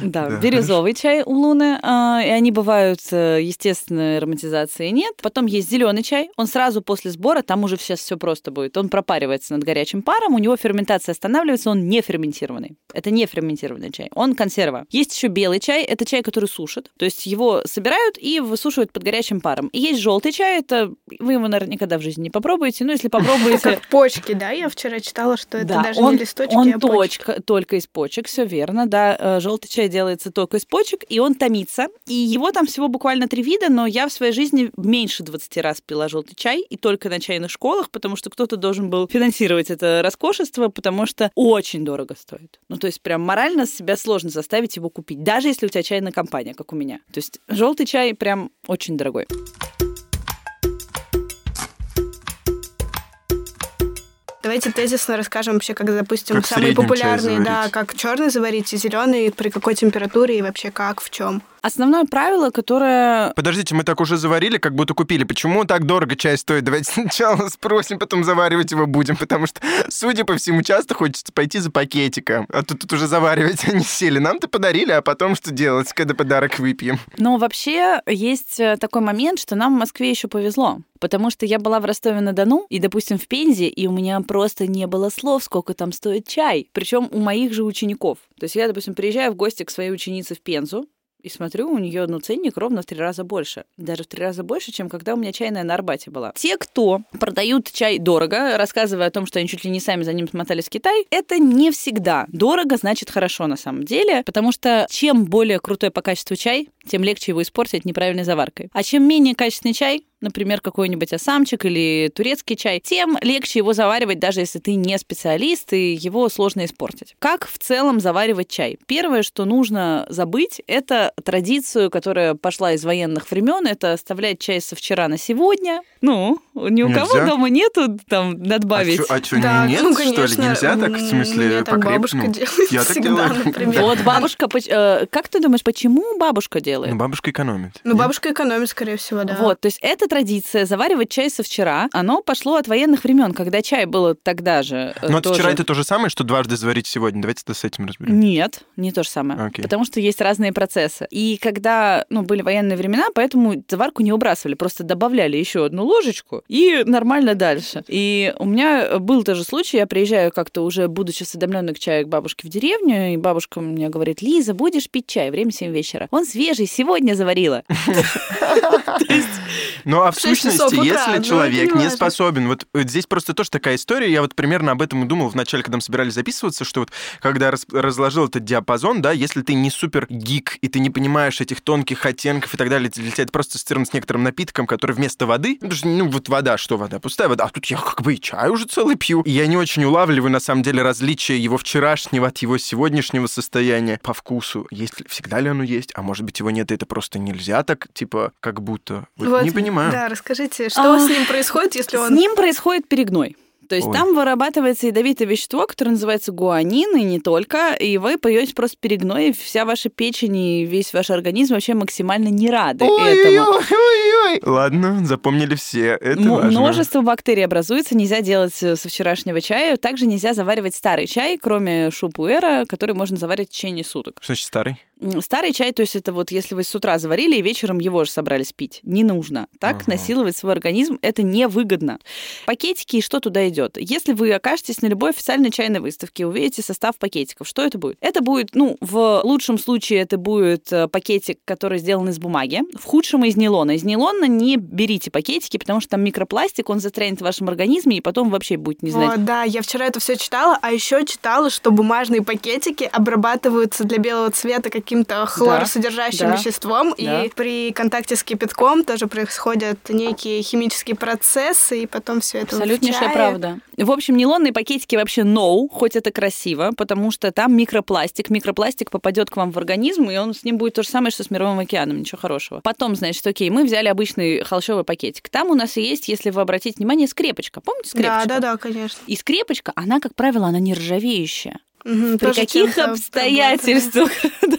Да, 0.02 0.28
Да, 0.28 0.37
бирюзовый 0.37 0.94
чай 0.94 1.22
у 1.24 1.32
Луны, 1.32 1.78
а, 1.82 2.20
и 2.24 2.28
они 2.28 2.50
бывают, 2.52 3.00
э, 3.10 3.40
естественно, 3.42 4.18
ароматизации 4.18 4.90
нет. 4.90 5.14
Потом 5.22 5.46
есть 5.46 5.70
зеленый 5.70 6.02
чай, 6.02 6.30
он 6.37 6.46
сразу 6.46 6.82
после 6.82 7.10
сбора, 7.10 7.42
там 7.42 7.64
уже 7.64 7.76
сейчас 7.76 8.00
все 8.00 8.16
просто 8.16 8.50
будет. 8.50 8.76
Он 8.76 8.88
пропаривается 8.88 9.54
над 9.54 9.64
горячим 9.64 10.02
паром, 10.02 10.34
у 10.34 10.38
него 10.38 10.56
ферментация 10.56 11.12
останавливается, 11.12 11.70
он 11.70 11.88
не 11.88 12.00
ферментированный. 12.00 12.76
Это 12.92 13.10
не 13.10 13.26
ферментированный 13.26 13.90
чай, 13.90 14.10
он 14.14 14.34
консерва. 14.34 14.84
Есть 14.90 15.16
еще 15.16 15.28
белый 15.28 15.58
чай, 15.58 15.82
это 15.82 16.04
чай, 16.04 16.22
который 16.22 16.48
сушат, 16.48 16.90
то 16.96 17.04
есть 17.04 17.26
его 17.26 17.62
собирают 17.64 18.16
и 18.18 18.40
высушивают 18.40 18.92
под 18.92 19.02
горячим 19.02 19.40
паром. 19.40 19.68
И 19.68 19.80
есть 19.80 20.00
желтый 20.00 20.32
чай, 20.32 20.58
это 20.58 20.92
вы 21.18 21.32
его, 21.32 21.48
наверное, 21.48 21.72
никогда 21.72 21.98
в 21.98 22.02
жизни 22.02 22.24
не 22.24 22.30
попробуете, 22.30 22.84
но 22.84 22.92
если 22.92 23.08
попробуете... 23.08 23.63
Как 23.64 23.87
почки, 23.88 24.33
да? 24.33 24.50
Я 24.50 24.68
вчера 24.68 25.00
читала, 25.00 25.37
что 25.37 25.59
это 25.59 25.66
Да, 25.66 25.83
даже 25.83 26.00
он, 26.00 26.14
не 26.14 26.20
листочки, 26.20 26.55
он 26.55 26.74
а 26.74 26.79
почки. 26.79 27.18
точка, 27.18 27.42
только 27.42 27.77
из 27.77 27.87
почек, 27.87 28.29
все 28.29 28.44
верно, 28.44 28.87
да. 28.87 29.40
Желтый 29.40 29.68
чай 29.68 29.88
делается 29.88 30.31
только 30.31 30.59
из 30.59 30.64
почек, 30.64 31.05
и 31.09 31.18
он 31.18 31.35
томится. 31.35 31.88
И 32.07 32.14
его 32.14 32.53
там 32.53 32.66
всего 32.66 32.88
буквально 32.88 33.27
три 33.29 33.42
вида, 33.42 33.70
но 33.70 33.87
я 33.87 34.07
в 34.09 34.12
своей 34.12 34.33
жизни 34.33 34.70
меньше 34.77 35.22
20 35.22 35.57
раз 35.59 35.81
пила 35.81 36.09
желтый 36.09 36.35
чай, 36.37 36.61
и 36.61 36.77
только 36.77 37.09
на 37.09 37.20
чайных 37.20 37.50
школах, 37.50 37.90
потому 37.90 38.16
что 38.16 38.31
кто-то 38.31 38.57
должен 38.57 38.90
был 38.90 39.09
финансировать 39.09 39.70
это 39.70 40.00
роскошество, 40.03 40.68
потому 40.68 41.07
что 41.07 41.31
очень 41.35 41.85
дорого 41.85 42.14
стоит. 42.18 42.61
Ну, 42.68 42.77
то 42.77 42.87
есть 42.87 43.00
прям 43.00 43.22
морально 43.22 43.66
себя 43.66 43.96
сложно 43.96 44.31
заставить 44.31 44.77
его 44.77 44.90
купить, 44.90 45.22
даже 45.22 45.48
если 45.48 45.66
у 45.66 45.68
тебя 45.68 45.83
чайная 45.83 46.12
компания, 46.12 46.55
как 46.55 46.72
у 46.72 46.77
меня. 46.77 46.98
То 47.12 47.18
есть 47.18 47.40
желтый 47.48 47.87
чай 47.87 48.14
прям 48.14 48.50
очень 48.66 48.96
дорогой. 48.96 49.27
Давайте 54.44 54.70
тезисно 54.70 55.16
расскажем 55.16 55.54
вообще, 55.54 55.72
как, 55.72 55.87
допустим, 55.87 56.37
Как 56.37 56.46
самые 56.46 56.74
популярные, 56.74 57.40
да, 57.40 57.70
как 57.70 57.94
черный 57.94 58.28
заварить 58.28 58.74
и 58.74 58.76
зеленый, 58.76 59.33
при 59.33 59.48
какой 59.48 59.74
температуре 59.74 60.38
и 60.38 60.42
вообще 60.42 60.70
как, 60.70 61.00
в 61.00 61.09
чем. 61.09 61.42
Основное 61.64 62.05
правило, 62.05 62.50
которое 62.50 63.33
Подождите, 63.33 63.74
мы 63.74 63.85
так 63.85 63.98
уже 64.03 64.18
заварили, 64.18 64.59
как 64.59 64.74
будто 64.74 64.92
купили. 64.92 65.24
Почему 65.24 65.64
так 65.64 65.87
дорого 65.87 66.14
чай 66.14 66.37
стоит? 66.37 66.62
Давайте 66.64 66.92
сначала 66.92 67.48
спросим, 67.48 67.98
потом 67.98 68.22
заваривать 68.22 68.70
его 68.70 68.87
будем, 68.87 69.16
потому 69.16 69.46
что, 69.46 69.62
судя 69.88 70.27
по 70.27 70.37
всему, 70.37 70.61
часто 70.61 70.92
хочется 70.92 71.33
пойти 71.33 71.61
за 71.61 71.70
пакетиком. 71.70 72.46
А 72.53 72.62
тут, 72.62 72.81
тут 72.81 72.92
уже 72.92 73.07
заваривать 73.07 73.64
они 73.68 73.83
сели. 73.83 74.18
Нам-то 74.18 74.46
подарили, 74.46 74.90
а 74.92 75.00
потом 75.00 75.35
что 75.35 75.53
делать, 75.53 75.90
когда 75.94 76.12
подарок 76.12 76.59
выпьем? 76.59 76.98
Но 77.16 77.38
вообще 77.38 78.03
есть 78.07 78.61
э, 78.61 78.77
такой 78.77 79.00
момент, 79.00 79.38
что 79.40 79.57
нам 79.57 79.74
в 79.74 79.79
Москве 79.79 80.11
еще 80.11 80.29
повезло. 80.29 80.81
Потому 81.00 81.31
что 81.31 81.46
я 81.46 81.59
была 81.59 81.81
в 81.81 81.87
Ростове-на-Дону 81.87 82.66
и, 82.68 82.79
допустим, 82.79 83.18
в 83.18 83.27
Пензе, 83.27 83.68
и 83.68 83.87
у 83.87 83.92
меня 83.92 84.20
просто 84.20 84.66
не 84.66 84.87
было 84.87 85.09
слов, 85.09 85.42
сколько 85.42 85.72
там 85.72 85.92
стоит 85.92 86.29
чай. 86.29 86.68
Причем 86.72 87.09
у 87.11 87.20
моих 87.20 87.55
же 87.55 87.64
учеников. 87.64 88.18
То 88.38 88.44
есть 88.44 88.55
я, 88.55 88.68
допустим, 88.68 88.94
приезжаю 88.94 89.33
в 89.33 89.37
гости 89.37 89.62
к 89.62 89.70
своей 89.70 89.90
ученице 89.90 90.35
в 90.35 90.40
Пензу, 90.40 90.87
и 91.24 91.30
смотрю, 91.30 91.70
у 91.70 91.78
нее 91.78 92.06
ну, 92.06 92.20
ценник 92.20 92.58
ровно 92.58 92.82
в 92.82 92.87
три 92.87 92.98
раза 92.98 93.24
больше. 93.24 93.64
Даже 93.78 94.04
в 94.04 94.06
три 94.06 94.22
раза 94.22 94.42
больше, 94.42 94.72
чем 94.72 94.90
когда 94.90 95.14
у 95.14 95.16
меня 95.16 95.32
чайная 95.32 95.64
на 95.64 95.72
Арбате 95.72 96.10
была. 96.10 96.32
Те, 96.37 96.58
кто 96.58 97.00
продают 97.18 97.72
чай 97.72 97.98
дорого, 97.98 98.58
рассказывая 98.58 99.06
о 99.06 99.10
том, 99.10 99.24
что 99.24 99.38
они 99.38 99.48
чуть 99.48 99.64
ли 99.64 99.70
не 99.70 99.80
сами 99.80 100.02
за 100.02 100.12
ним 100.12 100.28
смотались 100.28 100.66
в 100.66 100.70
Китай, 100.70 101.06
это 101.10 101.38
не 101.38 101.70
всегда 101.70 102.26
дорого, 102.28 102.76
значит 102.76 103.10
хорошо 103.10 103.46
на 103.46 103.56
самом 103.56 103.84
деле, 103.84 104.22
потому 104.24 104.52
что 104.52 104.87
чем 104.90 105.24
более 105.24 105.60
крутой 105.60 105.90
по 105.90 106.02
качеству 106.02 106.37
чай, 106.37 106.68
тем 106.88 107.03
легче 107.03 107.33
его 107.33 107.42
испортить 107.42 107.85
неправильной 107.85 108.25
заваркой. 108.25 108.70
А 108.73 108.83
чем 108.83 109.07
менее 109.07 109.35
качественный 109.35 109.75
чай, 109.75 110.05
например, 110.20 110.61
какой-нибудь 110.61 111.12
осамчик 111.12 111.64
или 111.64 112.11
турецкий 112.14 112.57
чай, 112.57 112.81
тем 112.81 113.18
легче 113.20 113.61
его 113.61 113.73
заваривать, 113.73 114.18
даже 114.18 114.40
если 114.40 114.59
ты 114.59 114.75
не 114.75 114.99
специалист, 114.99 115.73
и 115.73 115.92
его 115.92 116.29
сложно 116.29 116.64
испортить. 116.64 117.14
Как 117.18 117.47
в 117.47 117.59
целом 117.59 118.01
заваривать 118.01 118.49
чай? 118.49 118.79
Первое, 118.87 119.23
что 119.23 119.44
нужно 119.44 120.07
забыть, 120.09 120.62
это 120.66 121.12
традицию, 121.23 121.90
которая 121.90 122.35
пошла 122.35 122.73
из 122.73 122.85
военных 122.85 123.31
времен, 123.31 123.66
это 123.66 123.92
оставлять 123.92 124.40
чай 124.40 124.61
со 124.61 124.75
вчера 124.77 125.09
на 125.09 125.18
сегодня. 125.18 125.83
Ну, 126.01 126.38
ни 126.54 126.82
у 126.82 126.92
кого 126.92 127.06
Нельзя? 127.14 127.26
дома 127.26 127.48
нету 127.50 127.98
там 128.08 128.34
надбавить. 128.42 129.00
А 129.08 129.22
что, 129.22 129.40
Да, 129.40 129.66
нет, 129.66 129.82
ну, 129.82 129.92
что 129.94 130.02
ли? 130.02 130.14
конечно, 130.14 130.42
Нельзя 130.42 130.76
так, 130.76 130.92
в 130.92 131.08
смысле, 131.08 131.46
мне 131.46 131.56
так 131.64 131.74
покрепче? 131.74 131.94
бабушка 131.96 132.16
Ну, 132.18 132.32
делает 132.32 132.70
я 132.72 132.78
так 132.80 132.88
всегда, 132.90 133.08
делаю. 133.28 133.42
например. 133.44 133.80
Вот 133.82 133.98
бабушка, 134.02 134.48
э, 134.68 135.06
как 135.10 135.28
ты 135.28 135.40
думаешь, 135.40 135.62
почему 135.64 136.18
бабушка 136.18 136.60
делает? 136.60 136.92
Ну, 136.92 136.98
бабушка 136.98 137.30
экономит. 137.30 137.72
Ну, 137.84 137.96
бабушка 137.96 138.30
экономит, 138.32 138.68
скорее 138.68 138.96
всего, 138.96 139.24
да. 139.24 139.36
Вот, 139.38 139.60
то 139.60 139.66
есть 139.66 139.78
эта 139.82 140.06
традиция 140.06 140.64
заваривать 140.66 141.10
чай 141.10 141.30
со 141.30 141.42
вчера, 141.42 141.88
оно 141.92 142.22
пошло 142.22 142.56
от 142.56 142.68
военных 142.68 143.04
времен, 143.04 143.32
когда 143.32 143.60
чай 143.62 143.86
было 143.86 144.14
тогда 144.14 144.62
же. 144.62 144.94
э, 145.02 145.08
Но 145.08 145.18
от 145.18 145.24
тоже- 145.24 145.34
вчера 145.40 145.50
это 145.52 145.64
то 145.64 145.74
же 145.74 145.82
самое, 145.84 146.08
что 146.08 146.24
дважды 146.24 146.56
заварить 146.56 146.86
сегодня. 146.86 147.20
Давайте 147.20 147.42
с 147.52 147.64
этим 147.64 147.86
разберем. 147.86 148.20
Нет, 148.20 148.60
не 148.76 148.92
то 148.92 149.02
же 149.02 149.08
самое. 149.08 149.40
Окей. 149.46 149.62
Потому 149.62 149.84
что 149.84 149.98
есть 150.00 150.20
разные 150.20 150.52
процессы. 150.52 151.06
И 151.10 151.38
когда 151.40 152.04
ну, 152.10 152.22
были 152.22 152.42
военные 152.42 152.76
времена, 152.76 153.06
поэтому 153.14 153.62
заварку 153.68 154.02
не 154.02 154.12
убрасывали, 154.12 154.54
просто 154.54 154.84
добавляли 154.84 155.36
еще 155.36 155.64
одну 155.64 155.84
ложечку 155.84 156.42
и 156.48 156.83
нормально 156.85 157.35
дальше. 157.35 157.85
И 157.88 158.35
у 158.38 158.44
меня 158.44 158.98
был 158.98 159.24
тоже 159.24 159.44
случай, 159.44 159.78
я 159.78 159.87
приезжаю 159.87 160.30
как-то 160.33 160.62
уже, 160.62 160.88
будучи 160.88 161.22
осведомленной 161.22 161.74
к 161.74 161.78
чаю 161.78 162.07
к 162.07 162.09
бабушке 162.09 162.48
в 162.48 162.50
деревню, 162.50 163.14
и 163.14 163.16
бабушка 163.16 163.61
мне 163.61 163.88
говорит, 163.88 164.22
Лиза, 164.22 164.54
будешь 164.54 164.88
пить 164.88 165.07
чай, 165.07 165.30
время 165.30 165.52
7 165.52 165.72
вечера. 165.72 166.09
Он 166.11 166.26
свежий, 166.26 166.66
сегодня 166.66 167.14
заварила. 167.14 167.62
Ну 169.85 170.00
а 170.00 170.11
в 170.12 170.18
сущности, 170.18 170.74
если 170.85 171.18
ну, 171.18 171.22
человек 171.22 171.74
не 171.74 171.90
способен, 171.90 172.48
вот, 172.48 172.66
здесь 172.74 173.07
просто 173.07 173.35
тоже 173.35 173.50
такая 173.50 173.76
история, 173.76 174.11
я 174.11 174.22
вот 174.22 174.35
примерно 174.35 174.72
об 174.72 174.83
этом 174.83 175.04
и 175.04 175.07
думал 175.07 175.28
в 175.28 175.35
начале, 175.35 175.62
когда 175.62 175.76
мы 175.76 175.83
собирались 175.83 176.14
записываться, 176.14 176.64
что 176.64 176.80
вот 176.80 176.90
когда 177.20 177.50
раз- 177.50 177.66
разложил 177.70 178.26
этот 178.26 178.44
диапазон, 178.44 179.02
да, 179.02 179.12
если 179.12 179.42
ты 179.42 179.54
не 179.54 179.70
супер 179.70 180.07
гик 180.09 180.57
и 180.62 180.68
ты 180.68 180.78
не 180.78 180.90
понимаешь 180.90 181.40
этих 181.40 181.61
тонких 181.61 182.07
оттенков 182.07 182.54
и 182.54 182.57
так 182.57 182.70
далее, 182.70 182.90
для 182.90 183.11
тебя 183.11 183.24
это 183.24 183.33
просто 183.33 183.59
ассоциировано 183.59 183.87
с 183.87 183.92
некоторым 183.92 184.22
напитком, 184.22 184.66
который 184.66 184.92
вместо 184.92 185.26
воды, 185.26 185.59
ну, 185.61 185.70
ну 185.85 186.09
вот 186.09 186.28
вода, 186.35 186.59
что 186.59 186.77
вода, 186.77 186.99
пустая 186.99 187.29
вода, 187.29 187.44
а 187.44 187.49
тут 187.49 187.64
я 187.66 187.77
как 187.77 188.03
бы 188.03 188.14
и 188.14 188.20
чай 188.20 188.51
уже 188.51 188.64
целый 188.66 188.97
пью. 188.97 189.23
И 189.23 189.31
я 189.31 189.47
не 189.47 189.57
очень 189.57 189.85
улавливаю, 189.85 190.33
на 190.33 190.40
самом 190.40 190.62
деле, 190.62 190.83
различия 190.83 191.38
его 191.38 191.57
вчерашнего 191.57 192.27
от 192.27 192.38
его 192.38 192.59
сегодняшнего 192.59 193.29
состояния 193.29 194.01
по 194.03 194.12
вкусу. 194.12 194.66
Есть 194.70 195.01
ли, 195.01 195.07
всегда 195.09 195.38
ли 195.40 195.49
оно 195.49 195.62
есть, 195.62 195.92
а 195.94 196.03
может 196.03 196.25
быть 196.25 196.40
его 196.40 196.51
нет, 196.51 196.73
и 196.73 196.75
это 196.75 196.87
просто 196.87 197.18
нельзя 197.18 197.62
так, 197.62 197.87
типа, 197.92 198.33
как 198.40 198.61
будто. 198.62 199.07
Вот 199.16 199.29
Вот, 199.29 199.42
не 199.44 199.53
понимаю. 199.53 199.92
Да, 199.92 200.09
расскажите, 200.09 200.68
что 200.68 200.94
А, 200.94 200.99
с 200.99 201.09
ним 201.09 201.27
происходит, 201.27 201.77
если 201.77 201.97
С 201.97 202.01
он... 202.01 202.14
ним 202.14 202.35
происходит 202.35 202.88
перегной. 202.88 203.37
То 203.68 203.74
есть 203.77 203.88
Ой. 203.88 203.92
там 203.94 204.14
вырабатывается 204.14 204.87
ядовитое 204.87 205.27
вещество, 205.27 205.66
которое 205.66 205.92
называется 205.92 206.33
гуанин, 206.33 206.96
и 206.96 207.03
не 207.03 207.20
только, 207.20 207.74
и 207.74 207.98
вы 207.98 208.18
поете 208.18 208.55
просто 208.55 208.77
перегной, 208.81 209.29
и 209.29 209.33
вся 209.33 209.64
ваша 209.64 209.88
печень 209.88 210.37
и 210.37 210.64
весь 210.64 210.92
ваш 210.92 211.11
организм 211.11 211.55
вообще 211.55 211.74
максимально 211.74 212.29
не 212.29 212.50
рады 212.50 212.85
этому. 212.85 213.59
Ой-ой-ой-ой. 213.59 214.40
Ладно, 214.44 215.05
запомнили 215.05 215.55
все. 215.55 215.98
Это 216.00 216.20
М- 216.20 216.31
важно. 216.31 216.50
Множество 216.61 217.00
бактерий 217.03 217.44
образуется, 217.44 217.96
нельзя 217.96 218.20
делать 218.20 218.61
э, 218.62 218.77
со 218.77 218.88
вчерашнего 218.88 219.40
чая. 219.40 219.77
Также 219.77 220.07
нельзя 220.07 220.35
заваривать 220.35 220.74
старый 220.74 221.07
чай, 221.07 221.38
кроме 221.40 221.90
шупуэра, 221.90 222.64
который 222.68 222.94
можно 222.94 223.16
заварить 223.16 223.48
в 223.48 223.53
течение 223.53 223.85
суток. 223.85 224.16
Что 224.20 224.33
значит 224.33 224.46
старый? 224.46 224.77
Старый 225.20 225.52
чай, 225.52 225.72
то 225.72 225.83
есть 225.83 225.96
это 225.96 226.12
вот 226.12 226.30
если 226.30 226.54
вы 226.54 226.62
с 226.64 226.74
утра 226.74 226.98
заварили 226.98 227.37
и 227.37 227.42
вечером 227.42 227.78
его 227.78 228.04
же 228.04 228.11
собрались 228.11 228.52
пить. 228.52 228.80
Не 228.83 229.04
нужно. 229.04 229.48
Так 229.59 229.76
Ага. 229.76 229.85
насиловать 229.88 230.37
свой 230.37 230.52
организм 230.52 230.98
это 231.02 231.22
невыгодно. 231.22 231.98
Пакетики 232.46 232.96
и 232.96 233.00
что 233.00 233.20
туда 233.20 233.48
идет? 233.48 233.76
Если 233.78 234.12
вы 234.12 234.33
окажетесь 234.33 234.83
на 234.83 234.87
любой 234.87 235.11
официальной 235.11 235.50
чайной 235.50 235.80
выставке, 235.80 236.26
увидите 236.26 236.62
состав 236.62 236.96
пакетиков, 236.96 237.48
что 237.48 237.62
это 237.62 237.78
будет? 237.78 237.96
Это 238.00 238.20
будет, 238.20 238.54
ну, 238.54 238.76
в 238.80 239.20
лучшем 239.24 239.59
случае 239.59 240.00
это 240.00 240.16
будет 240.16 240.72
э, 240.72 240.88
пакетик, 240.88 241.38
который 241.44 241.78
сделан 241.78 242.09
из 242.09 242.18
бумаги, 242.18 242.62
в 242.78 242.85
худшем 242.85 243.24
из 243.24 243.37
нейлона. 243.37 243.72
Из 243.72 243.85
нейлона 243.85 244.24
не 244.26 244.57
берите 244.57 245.11
пакетики, 245.11 245.59
потому 245.59 245.80
что 245.80 245.90
там 245.90 246.02
микропластик, 246.04 246.70
он 246.70 246.80
застрянет 246.80 247.18
в 247.18 247.24
вашем 247.24 247.48
организме, 247.48 247.96
и 247.98 248.00
потом 248.00 248.30
вообще 248.30 248.57
будет 248.57 248.83
не 248.83 248.90
знать. 248.90 249.11
Вот, 249.11 249.24
да, 249.24 249.42
я 249.42 249.62
вчера 249.62 249.87
это 249.87 250.00
все 250.00 250.16
читала, 250.16 250.59
а 250.62 250.72
еще 250.72 251.04
читала, 251.04 251.50
что 251.50 251.70
бумажные 251.70 252.22
пакетики 252.22 252.85
обрабатываются 252.85 253.85
для 253.85 253.98
белого 253.98 254.30
цвета 254.30 254.70
каким-то 254.85 255.25
хлоросодержащим 255.27 256.29
да, 256.29 256.37
веществом, 256.37 256.94
да. 256.97 257.25
и 257.25 257.29
при 257.31 257.73
контакте 257.73 258.16
с 258.16 258.23
кипятком 258.23 258.85
тоже 258.85 259.07
происходят 259.07 259.79
некие 259.88 260.42
химические 260.42 260.94
процессы, 260.94 261.83
и 261.83 261.87
потом 261.87 262.20
все 262.20 262.38
это 262.38 262.57
в 262.57 262.59
Абсолютнейшая 262.61 263.09
чае. 263.09 263.14
правда. 263.14 263.59
В 263.77 263.90
общем, 263.90 264.16
нейлонные 264.16 264.53
пакетики 264.53 264.94
вообще 264.94 265.23
no, 265.23 265.68
хоть 265.68 265.97
это 265.97 266.12
красиво, 266.12 266.73
потому 266.77 267.11
что 267.11 267.33
там 267.33 267.57
микропластик. 267.57 268.31
Микропластик 268.31 268.90
попадет 268.90 269.31
к 269.31 269.37
вам 269.37 269.51
в 269.51 269.59
организм, 269.59 270.11
и 270.11 270.16
он 270.16 270.35
с 270.35 270.44
ним 270.44 270.59
будет 270.59 270.75
то 270.75 270.83
же 270.83 270.88
самое, 270.88 271.11
что 271.11 271.25
с 271.25 271.31
мировым 271.31 271.59
океаном, 271.59 271.99
ничего 271.99 272.18
хорошего. 272.20 272.61
Потом, 272.61 272.94
значит, 272.94 273.27
окей, 273.27 273.51
мы 273.51 273.64
взяли 273.64 273.88
обычный 273.88 274.44
холщовый 274.44 274.85
пакетик. 274.85 275.29
Там 275.31 275.49
у 275.49 275.55
нас 275.55 275.77
есть, 275.77 276.09
если 276.09 276.31
вы 276.31 276.42
обратите 276.42 276.77
внимание, 276.77 277.09
скрепочка. 277.09 277.61
Помните 277.61 277.90
скрепочку? 277.90 278.29
Да, 278.29 278.40
да, 278.40 278.53
да, 278.53 278.57
конечно. 278.59 278.99
И 279.07 279.16
скрепочка, 279.16 279.73
она, 279.75 279.99
как 279.99 280.14
правило, 280.14 280.47
она 280.47 280.59
не 280.59 280.75
Мгм, 281.85 282.18
При 282.18 282.33
каких 282.33 282.79
обстоятельствах 282.79 284.11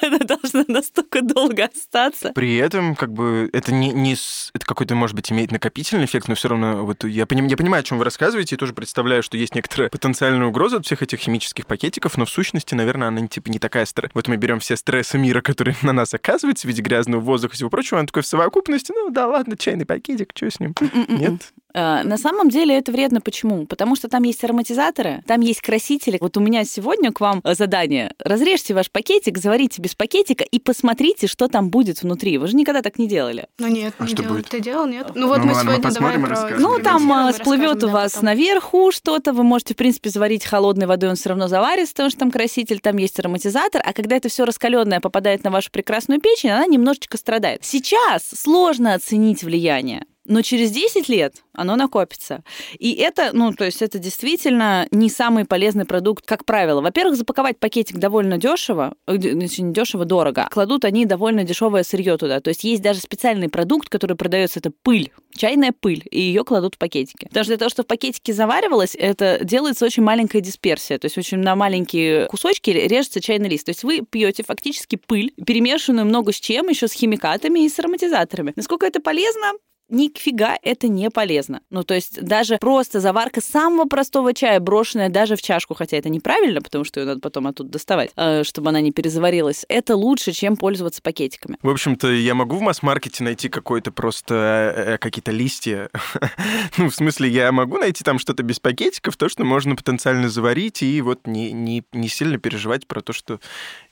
она 0.02 0.20
должна 0.20 0.64
настолько 0.68 1.22
долго 1.22 1.66
остаться? 1.66 2.32
При 2.36 2.56
этом, 2.58 2.96
как 2.96 3.12
бы, 3.12 3.50
это 3.52 3.74
не, 3.74 3.92
не 3.92 4.16
с- 4.16 4.52
это 4.54 4.66
какой-то, 4.66 4.96
может 4.96 5.16
быть, 5.16 5.32
имеет 5.32 5.52
накопительный 5.52 6.06
эффект, 6.06 6.28
но 6.28 6.36
все 6.36 6.50
равно 6.50 6.86
вот 6.86 7.04
я, 7.04 7.24
поним- 7.26 7.48
я 7.48 7.58
понимаю, 7.58 7.82
о 7.82 7.84
чем 7.84 7.98
вы 7.98 8.04
рассказываете, 8.04 8.56
и 8.56 8.58
тоже 8.58 8.74
представляю, 8.74 9.24
что 9.24 9.38
есть 9.38 9.56
некоторая 9.56 9.90
потенциальная 9.90 10.48
угроза 10.48 10.78
от 10.78 10.86
всех 10.86 11.02
этих 11.02 11.20
химических 11.20 11.66
пакетиков, 11.66 12.18
но 12.18 12.26
в 12.26 12.30
сущности, 12.30 12.76
наверное, 12.76 13.08
она 13.08 13.26
типа 13.28 13.50
не 13.50 13.60
такая 13.60 13.86
стра... 13.86 14.10
Вот 14.14 14.28
мы 14.28 14.36
берем 14.38 14.60
все 14.60 14.76
стрессы 14.78 15.18
мира, 15.18 15.42
которые 15.46 15.76
на 15.82 15.94
нас 15.94 16.14
оказываются 16.14 16.68
в 16.68 16.70
виде 16.70 16.82
грязного 16.82 17.22
воздуха 17.22 17.54
и 17.54 17.56
всего 17.56 17.70
прочего, 17.70 18.00
он 18.00 18.06
такой 18.08 18.22
в 18.24 18.28
совокупности, 18.28 18.92
ну 18.96 19.10
да 19.10 19.28
ладно, 19.28 19.58
чайный 19.58 19.86
пакетик, 19.86 20.32
что 20.36 20.50
с 20.50 20.60
ним? 20.60 20.74
Нет? 21.08 21.54
А, 21.78 22.04
На 22.04 22.18
самом 22.18 22.50
деле 22.50 22.78
это 22.78 22.92
вредно. 22.92 23.20
Почему? 23.20 23.66
Потому 23.66 23.96
что 23.98 24.08
там 24.08 24.24
есть 24.24 24.44
ароматизаторы, 24.44 25.24
там 25.28 25.42
есть 25.42 25.62
красители. 25.62 26.18
Вот 26.22 26.38
у 26.38 26.40
меня 26.40 26.64
сегодня 26.64 27.12
к 27.12 27.20
вам 27.20 27.42
э, 27.44 27.54
задание. 27.54 28.14
Разрежьте 28.20 28.74
ваш 28.74 28.90
пакетик, 28.90 29.38
заварите 29.38 29.82
без 29.82 29.94
пакетика 29.94 30.46
и 30.46 30.60
посмотрите, 30.60 31.28
что 31.28 31.50
там 31.50 31.70
будет 31.70 32.02
внутри. 32.02 32.38
Вы 32.38 32.48
же 32.48 32.56
никогда 32.56 32.82
так 32.82 32.98
не 32.98 33.08
делали. 33.08 33.48
Ну 33.60 33.68
нет, 33.68 33.94
А 33.98 34.04
не 34.04 34.08
что 34.10 34.22
делал. 34.24 34.36
будет? 34.36 34.48
Ты 34.48 34.62
делал, 34.62 34.88
нет? 34.88 35.12
Ну 35.16 35.28
вот 35.28 35.40
Ну 35.40 35.46
мы 35.48 35.54
ладно, 35.54 35.64
мы 35.66 35.72
сегодня 35.72 35.84
посмотрим 35.84 36.22
давай 36.24 36.48
про. 36.52 36.60
Ну, 36.60 36.80
там 36.80 37.10
расскажем, 37.12 37.34
всплывет 37.34 37.84
у 37.84 37.88
да, 37.88 37.94
вас 37.94 38.12
потом. 38.14 38.26
наверху 38.26 38.92
что-то. 38.92 39.34
Вы 39.34 39.44
можете, 39.44 39.74
в 39.74 39.78
принципе, 39.78 40.10
заварить 40.10 40.46
холодной 40.46 40.88
водой, 40.88 41.10
он 41.10 41.16
все 41.18 41.30
равно 41.30 41.48
заварится, 41.50 41.94
потому 41.94 42.10
что 42.10 42.20
там 42.20 42.32
краситель, 42.32 42.80
там 42.80 42.96
есть 42.98 43.20
ароматизатор. 43.20 43.82
А 43.86 43.92
когда 43.92 44.16
это 44.16 44.30
все 44.30 44.46
раскаленное 44.46 45.02
попадает 45.02 45.44
на 45.44 45.52
вашу 45.52 45.72
прекрасную 45.72 46.22
печень, 46.22 46.52
она 46.52 46.66
немножечко 46.68 47.18
страдает. 47.18 47.66
Сейчас 47.66 48.24
сложно 48.34 48.94
оценить 48.94 49.44
влияние. 49.44 50.06
Но 50.26 50.42
через 50.42 50.72
10 50.72 51.08
лет 51.10 51.44
оно 51.54 51.76
накопится. 51.76 52.44
И 52.80 52.94
это, 52.94 53.30
ну, 53.34 53.54
то 53.54 53.66
есть 53.66 53.82
это 53.82 54.00
действительно 54.00 54.88
не 54.92 55.10
самый 55.10 55.46
полезный 55.46 55.86
продукт, 55.86 56.26
как 56.26 56.46
правило. 56.46 56.82
Во-первых, 56.82 57.16
запаковать 57.16 57.60
пакетик 57.60 57.98
довольно 57.98 58.38
дешево, 58.38 58.96
э, 59.08 59.18
не 59.18 59.48
дешево, 59.72 60.06
дорого. 60.06 60.48
Кладут 60.52 60.86
они 60.86 61.06
довольно 61.06 61.44
дешевое 61.44 61.84
сырье 61.84 62.18
туда. 62.18 62.40
То 62.42 62.50
есть 62.50 62.64
есть 62.64 62.82
даже 62.82 63.00
специальный 63.00 63.50
продукт, 63.50 63.90
который 63.90 64.16
продается, 64.16 64.60
это 64.60 64.72
пыль, 64.72 65.12
чайная 65.36 65.72
пыль, 65.72 66.04
и 66.10 66.20
ее 66.20 66.44
кладут 66.44 66.76
в 66.76 66.78
пакетики. 66.78 67.26
Потому 67.26 67.44
что 67.44 67.52
для 67.52 67.58
того, 67.58 67.70
чтобы 67.70 67.86
в 67.86 67.88
пакетике 67.88 68.34
заваривалось, 68.34 68.96
это 68.98 69.40
делается 69.44 69.86
очень 69.86 70.04
маленькая 70.04 70.42
дисперсия. 70.42 70.98
То 70.98 71.06
есть 71.06 71.18
очень 71.18 71.38
на 71.38 71.56
маленькие 71.56 72.28
кусочки 72.28 72.72
режется 72.72 73.22
чайный 73.22 73.50
лист. 73.50 73.66
То 73.66 73.72
есть 73.72 73.84
вы 73.84 74.02
пьете 74.02 74.44
фактически 74.44 74.96
пыль, 74.96 75.34
перемешанную 75.46 76.06
много 76.06 76.32
с 76.32 76.40
чем, 76.40 76.68
еще 76.68 76.88
с 76.88 76.94
химикатами 76.94 77.66
и 77.66 77.70
с 77.70 77.78
ароматизаторами. 77.80 78.54
Насколько 78.56 78.86
это 78.86 79.00
полезно? 79.00 79.54
Нифига 79.88 80.58
это 80.64 80.88
не 80.88 81.12
полезно. 81.12 81.62
Ну, 81.70 81.84
то 81.84 81.94
есть 81.94 82.22
даже 82.22 82.58
просто 82.58 83.00
заварка 83.00 83.40
самого 83.40 83.88
простого 83.88 84.34
чая, 84.34 84.60
брошенная 84.60 85.10
даже 85.10 85.36
в 85.36 85.42
чашку, 85.42 85.76
хотя 85.76 85.98
это 85.98 86.10
неправильно, 86.10 86.62
потому 86.62 86.84
что 86.84 87.00
ее 87.00 87.06
надо 87.06 87.22
потом 87.22 87.46
оттуда 87.48 87.70
доставать, 87.70 88.12
э, 88.16 88.44
чтобы 88.44 88.70
она 88.70 88.82
не 88.82 88.92
перезаварилась, 88.92 89.66
это 89.70 89.96
лучше, 89.96 90.32
чем 90.32 90.58
пользоваться 90.58 91.02
пакетиками. 91.02 91.58
В 91.62 91.70
общем-то, 91.70 92.12
я 92.12 92.34
могу 92.34 92.58
в 92.58 92.62
масс-маркете 92.62 93.24
найти 93.24 93.48
какой-то 93.48 93.92
просто 93.92 94.74
э, 94.76 94.94
э, 94.94 94.98
какие-то 94.98 95.32
листья. 95.32 95.90
ну, 96.78 96.90
в 96.90 96.96
смысле, 96.96 97.30
я 97.30 97.52
могу 97.52 97.78
найти 97.78 98.04
там 98.04 98.18
что-то 98.18 98.42
без 98.42 98.60
пакетиков, 98.60 99.18
то, 99.18 99.30
что 99.30 99.44
можно 99.44 99.76
потенциально 99.76 100.30
заварить, 100.30 100.82
и 100.82 101.00
вот 101.02 101.28
не, 101.28 101.52
не, 101.52 101.84
не 101.94 102.08
сильно 102.08 102.40
переживать 102.40 102.88
про 102.88 103.02
то, 103.02 103.14
что 103.14 103.40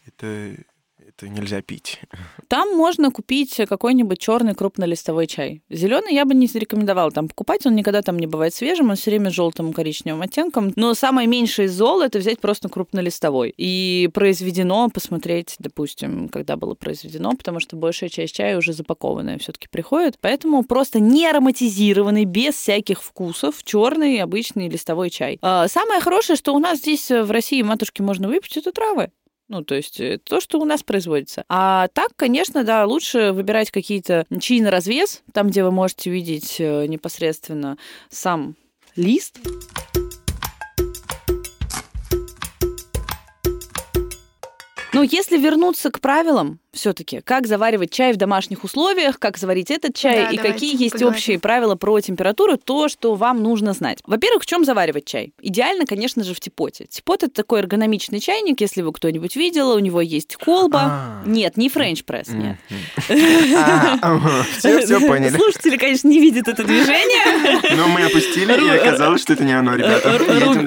это, 0.07 0.55
это 1.15 1.29
нельзя 1.29 1.61
пить. 1.61 2.01
Там 2.47 2.75
можно 2.75 3.11
купить 3.11 3.55
какой-нибудь 3.69 4.19
черный 4.19 4.55
крупнолистовой 4.55 5.27
чай. 5.27 5.61
Зеленый 5.69 6.13
я 6.13 6.25
бы 6.25 6.33
не 6.33 6.47
рекомендовала 6.47 7.11
там 7.11 7.27
покупать, 7.27 7.65
он 7.65 7.75
никогда 7.75 8.01
там 8.01 8.17
не 8.17 8.27
бывает 8.27 8.53
свежим, 8.53 8.89
он 8.89 8.95
все 8.95 9.11
время 9.11 9.31
желтым 9.31 9.73
коричневым 9.73 10.21
оттенком. 10.21 10.71
Но 10.75 10.93
самое 10.93 11.27
меньшее 11.27 11.69
зол 11.69 12.01
это 12.01 12.19
взять 12.19 12.39
просто 12.39 12.69
крупнолистовой. 12.69 13.53
И 13.57 14.09
произведено, 14.13 14.89
посмотреть, 14.89 15.55
допустим, 15.59 16.29
когда 16.29 16.57
было 16.57 16.75
произведено, 16.75 17.33
потому 17.33 17.59
что 17.59 17.75
большая 17.75 18.09
часть 18.09 18.35
чая 18.35 18.57
уже 18.57 18.73
запакованная 18.73 19.37
все-таки 19.39 19.67
приходит. 19.67 20.17
Поэтому 20.21 20.63
просто 20.63 20.99
не 20.99 21.25
ароматизированный, 21.27 22.25
без 22.25 22.55
всяких 22.55 23.01
вкусов, 23.01 23.63
черный 23.63 24.19
обычный 24.19 24.69
листовой 24.69 25.09
чай. 25.09 25.39
А, 25.41 25.67
Самое 25.67 26.01
хорошее, 26.01 26.37
что 26.37 26.53
у 26.53 26.59
нас 26.59 26.79
здесь 26.79 27.09
в 27.09 27.31
России 27.31 27.61
матушки 27.61 28.01
можно 28.01 28.27
выпить, 28.27 28.57
это 28.57 28.71
травы. 28.71 29.09
Ну, 29.49 29.63
то 29.63 29.75
есть 29.75 29.99
э, 29.99 30.19
то, 30.23 30.39
что 30.39 30.59
у 30.59 30.65
нас 30.65 30.83
производится. 30.83 31.43
А 31.49 31.89
так, 31.89 32.11
конечно, 32.15 32.63
да, 32.63 32.85
лучше 32.85 33.31
выбирать 33.33 33.71
какие-то 33.71 34.25
чаи 34.39 34.61
на 34.61 34.71
развес, 34.71 35.21
там, 35.33 35.49
где 35.49 35.63
вы 35.63 35.71
можете 35.71 36.09
видеть 36.09 36.55
э, 36.59 36.85
непосредственно 36.87 37.77
сам 38.09 38.55
лист. 38.95 39.39
Но 44.93 45.01
если 45.03 45.37
вернуться 45.37 45.89
к 45.91 45.99
правилам, 45.99 46.59
все-таки, 46.73 47.21
как 47.21 47.47
заваривать 47.47 47.91
чай 47.91 48.13
в 48.13 48.17
домашних 48.17 48.63
условиях, 48.63 49.19
как 49.19 49.37
заварить 49.37 49.71
этот 49.71 49.95
чай 49.95 50.25
Да, 50.25 50.29
и 50.31 50.37
какие 50.37 50.71
есть 50.71 50.93
поговорим. 50.93 51.15
общие 51.15 51.39
правила 51.39 51.75
про 51.75 51.99
температуру, 52.01 52.57
то, 52.57 52.89
что 52.89 53.15
вам 53.15 53.41
нужно 53.43 53.73
знать. 53.73 53.99
Во-первых, 54.05 54.43
в 54.43 54.45
чем 54.45 54.65
заваривать 54.65 55.05
чай? 55.05 55.33
Идеально, 55.41 55.85
конечно 55.85 56.23
же, 56.23 56.33
в 56.33 56.39
типоте. 56.39 56.85
Типот 56.85 57.23
это 57.23 57.33
такой 57.33 57.59
эргономичный 57.59 58.19
чайник, 58.19 58.59
если 58.61 58.81
вы 58.81 58.91
кто-нибудь 58.91 59.35
видел, 59.35 59.71
у 59.71 59.79
него 59.79 60.01
есть 60.01 60.35
колба. 60.35 60.79
А. 60.83 61.23
Нет, 61.25 61.57
не 61.57 61.69
френч 61.69 62.03
пресс, 62.03 62.27
нет. 62.29 62.57
Все, 64.57 64.79
все 64.85 64.99
поняли. 65.07 65.37
Слушатели, 65.37 65.77
конечно, 65.77 66.07
не 66.07 66.19
видят 66.19 66.47
это 66.47 66.63
движение. 66.63 67.75
Но 67.75 67.87
мы 67.87 68.03
опустили, 68.03 68.53
и 68.53 68.69
оказалось, 68.77 69.21
что 69.21 69.33
это 69.33 69.43
не 69.43 69.53
оно, 69.53 69.75
ребята. 69.75 70.17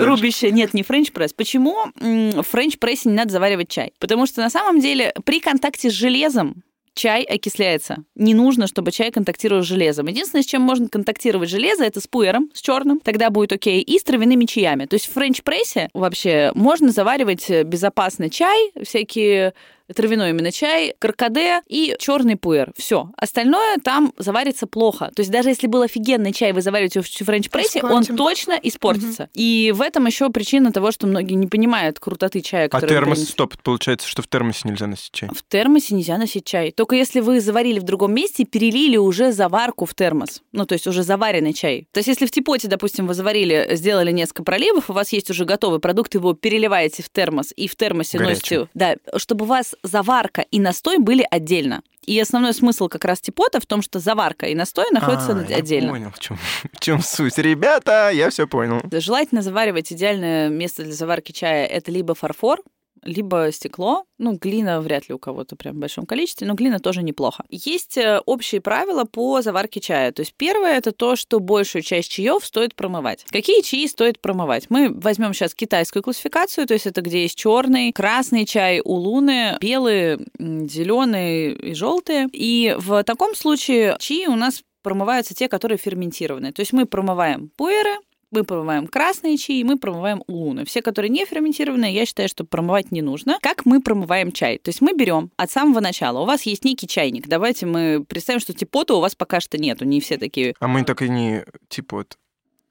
Рубище. 0.05 0.51
Нет, 0.51 0.75
не 0.75 0.83
френч 0.83 1.13
пресс. 1.13 1.33
Почему 1.33 1.77
в 2.01 2.43
френч 2.43 2.79
прессе 2.79 3.09
не 3.09 3.15
надо 3.15 3.33
заваривать 3.33 3.69
чай? 3.69 3.93
Потому 3.99 4.27
что 4.27 4.41
на 4.41 4.51
самом 4.51 4.81
деле 4.81 5.13
при 5.25 5.41
контакте 5.41 5.91
с 5.91 5.93
железом 5.97 6.63
чай 6.97 7.23
окисляется. 7.25 8.05
Не 8.15 8.35
нужно, 8.35 8.67
чтобы 8.67 8.91
чай 8.91 9.13
контактировал 9.13 9.63
с 9.63 9.67
железом. 9.67 10.07
Единственное, 10.07 10.43
с 10.43 10.47
чем 10.47 10.63
можно 10.63 10.89
контактировать 10.89 11.51
железо, 11.51 11.85
это 11.85 12.01
с 12.01 12.07
пуэром, 12.07 12.51
с 12.55 12.63
черным, 12.63 13.01
тогда 13.01 13.31
будет 13.31 13.53
окей, 13.53 13.83
и 13.83 13.99
с 13.99 14.03
травяными 14.03 14.47
чаями. 14.47 14.87
То 14.87 14.95
есть 14.95 15.07
в 15.07 15.13
френч-прессе 15.13 15.91
вообще 15.93 16.53
можно 16.55 16.91
заваривать 16.91 17.49
безопасный 17.65 18.31
чай, 18.31 18.73
всякие 18.83 19.53
травяной 19.95 20.31
именно 20.31 20.53
чай, 20.53 20.95
каркаде 20.99 21.63
и 21.67 21.95
черный 21.99 22.37
пуэр. 22.37 22.73
Все. 22.77 23.11
Остальное 23.17 23.79
там 23.79 24.13
заварится 24.19 24.67
плохо. 24.67 25.11
То 25.15 25.21
есть 25.21 25.31
даже 25.31 25.51
если 25.51 25.67
был 25.67 25.83
офигенный 25.83 26.33
чай, 26.33 26.53
вы 26.53 26.63
завариваете 26.63 27.01
в 27.01 27.07
френч-прессе, 27.07 27.83
он 27.83 28.05
точно 28.05 28.59
испортится. 28.63 29.25
Угу. 29.25 29.31
И 29.35 29.73
в 29.75 29.83
этом 29.83 30.07
еще 30.07 30.31
причина 30.31 30.73
того, 30.73 30.91
что 30.91 31.07
многие 31.07 31.35
не 31.35 31.47
понимают 31.47 31.99
крутоты 31.99 32.41
чая. 32.41 32.69
А 32.73 32.81
термос, 32.81 33.19
принес... 33.19 33.31
стоп, 33.31 33.55
получается, 33.63 34.09
что 34.09 34.23
в 34.23 34.29
термосе 34.29 34.63
нельзя 34.65 34.87
носить 34.87 35.13
чай? 35.13 35.29
В 35.33 35.43
термосе 35.49 35.95
нельзя 35.95 36.19
носить 36.19 36.45
чай. 36.45 36.73
Только 36.73 36.97
если 36.97 37.21
вы 37.21 37.41
заварили 37.41 37.79
в 37.79 37.85
другом 37.85 38.15
месте, 38.15 38.45
перелили 38.45 38.97
уже 38.97 39.33
заварку 39.33 39.87
в 39.87 39.95
термос. 39.95 40.43
Ну, 40.53 40.67
то 40.67 40.75
есть 40.75 40.87
уже 40.87 41.03
заваренный 41.03 41.53
чай. 41.53 41.89
То 41.93 41.99
есть 41.99 42.09
если 42.09 42.27
в 42.27 42.31
типоте, 42.31 42.69
допустим, 42.69 43.07
вы 43.07 43.15
заварили, 43.15 43.69
сделали 43.73 44.13
несколько 44.13 44.43
проливов, 44.43 44.91
у 44.91 44.93
вас 44.93 45.13
есть 45.13 45.31
уже 45.31 45.45
готовый 45.45 45.81
продукт, 45.81 46.15
его 46.15 46.35
переливаете 46.35 47.03
в 47.03 47.09
термос 47.09 47.53
и 47.57 47.69
в 47.69 47.77
термосе 47.77 48.19
Горячий. 48.19 48.57
носите... 48.57 48.71
Да, 48.75 48.97
чтобы 49.17 49.45
у 49.45 49.49
вас 49.49 49.75
заварка 49.83 50.43
и 50.43 50.61
настой 50.61 50.99
были 50.99 51.27
отдельно. 51.31 51.83
И 52.07 52.19
основной 52.21 52.55
смысл 52.55 52.89
как 52.89 53.05
раз 53.05 53.21
типота 53.21 53.61
в 53.61 53.67
том, 53.67 53.83
что 53.83 53.99
заварка 53.99 54.47
и 54.47 54.55
настой 54.55 54.87
находятся 54.93 55.33
а, 55.33 55.55
отдельно. 55.57 55.87
Я 55.87 55.93
понял, 55.93 56.11
в 56.15 56.19
чем, 56.21 56.39
в 56.73 56.81
чем 56.81 57.01
суть. 57.01 57.37
Ребята, 57.39 58.11
я 58.13 58.31
все 58.31 58.47
понял. 58.47 58.81
Желательно 58.93 59.43
заваривать 59.43 59.93
идеальное 59.93 60.49
место 60.49 60.85
для 60.85 60.95
заварки 60.95 61.33
чая 61.33 61.67
это 61.67 61.91
либо 61.91 62.15
фарфор, 62.15 62.61
либо 63.07 63.51
стекло. 63.53 64.05
Ну, 64.19 64.37
глина 64.37 64.81
вряд 64.81 65.09
ли 65.09 65.15
у 65.15 65.19
кого-то 65.19 65.57
прям 65.57 65.77
в 65.77 65.79
большом 65.79 66.07
количестве, 66.07 66.47
но 66.47 66.55
глина 66.55 66.79
тоже 66.79 67.03
неплохо. 67.03 67.45
Есть 67.51 67.97
э, 67.97 68.21
общие 68.27 68.61
правила 68.61 69.05
по 69.05 69.41
заварке 69.43 69.81
чая. 69.81 70.13
То 70.13 70.21
есть 70.21 70.35
первое 70.37 70.77
это 70.77 70.93
то, 70.93 71.17
что 71.17 71.41
большую 71.41 71.83
часть 71.83 72.11
чаев 72.11 72.45
стоит 72.45 72.75
промывать. 72.75 73.25
Какие 73.31 73.63
чаи 73.63 73.87
стоит 73.87 74.21
промывать? 74.21 74.67
Мы 74.69 74.91
возьмем 74.93 75.33
сейчас 75.33 75.55
китайскую 75.55 76.03
классификацию, 76.03 76.67
то 76.67 76.75
есть 76.75 76.87
это 76.87 77.01
где 77.01 77.23
есть 77.23 77.37
черный, 77.37 77.93
красный 77.93 78.47
чай, 78.47 78.81
улуны, 78.85 79.57
белые, 79.61 80.19
зеленые 80.39 81.55
и 81.55 81.75
желтые. 81.75 82.29
И 82.33 82.75
в 82.79 83.03
таком 83.05 83.35
случае 83.35 83.97
чаи 83.99 84.27
у 84.27 84.37
нас 84.37 84.63
промываются 84.87 85.35
те, 85.35 85.49
которые 85.49 85.79
ферментированы. 85.79 86.53
То 86.53 86.61
есть 86.61 86.73
мы 86.73 86.87
промываем 86.87 87.51
пуэры, 87.57 87.97
мы 88.31 88.45
промываем 88.45 88.87
красные 88.87 89.37
чаи, 89.37 89.63
мы 89.63 89.79
промываем 89.79 90.23
луны. 90.29 90.65
Все, 90.65 90.83
которые 90.83 91.11
не 91.11 91.25
ферментированные, 91.25 91.95
я 91.95 92.07
считаю, 92.07 92.29
что 92.29 92.45
промывать 92.45 92.91
не 92.91 93.03
нужно. 93.03 93.39
Как 93.41 93.65
мы 93.67 93.81
промываем 93.81 94.33
чай? 94.33 94.59
То 94.59 94.71
есть 94.71 94.81
мы 94.81 94.95
берем 94.95 95.31
от 95.37 95.51
самого 95.51 95.81
начала. 95.81 96.21
У 96.21 96.27
вас 96.27 96.43
есть 96.43 96.65
некий 96.65 96.87
чайник. 96.87 97.29
Давайте 97.29 97.67
мы 97.67 98.05
представим, 98.07 98.41
что 98.41 98.53
типота 98.53 98.95
у 98.95 99.01
вас 99.01 99.15
пока 99.15 99.41
что 99.41 99.59
нету. 99.59 99.85
Не 99.85 100.01
все 100.01 100.19
такие. 100.19 100.55
А 100.61 100.69
мы 100.69 100.85
так 100.85 101.03
и 101.03 101.09
не 101.09 101.45
типот. 101.69 102.19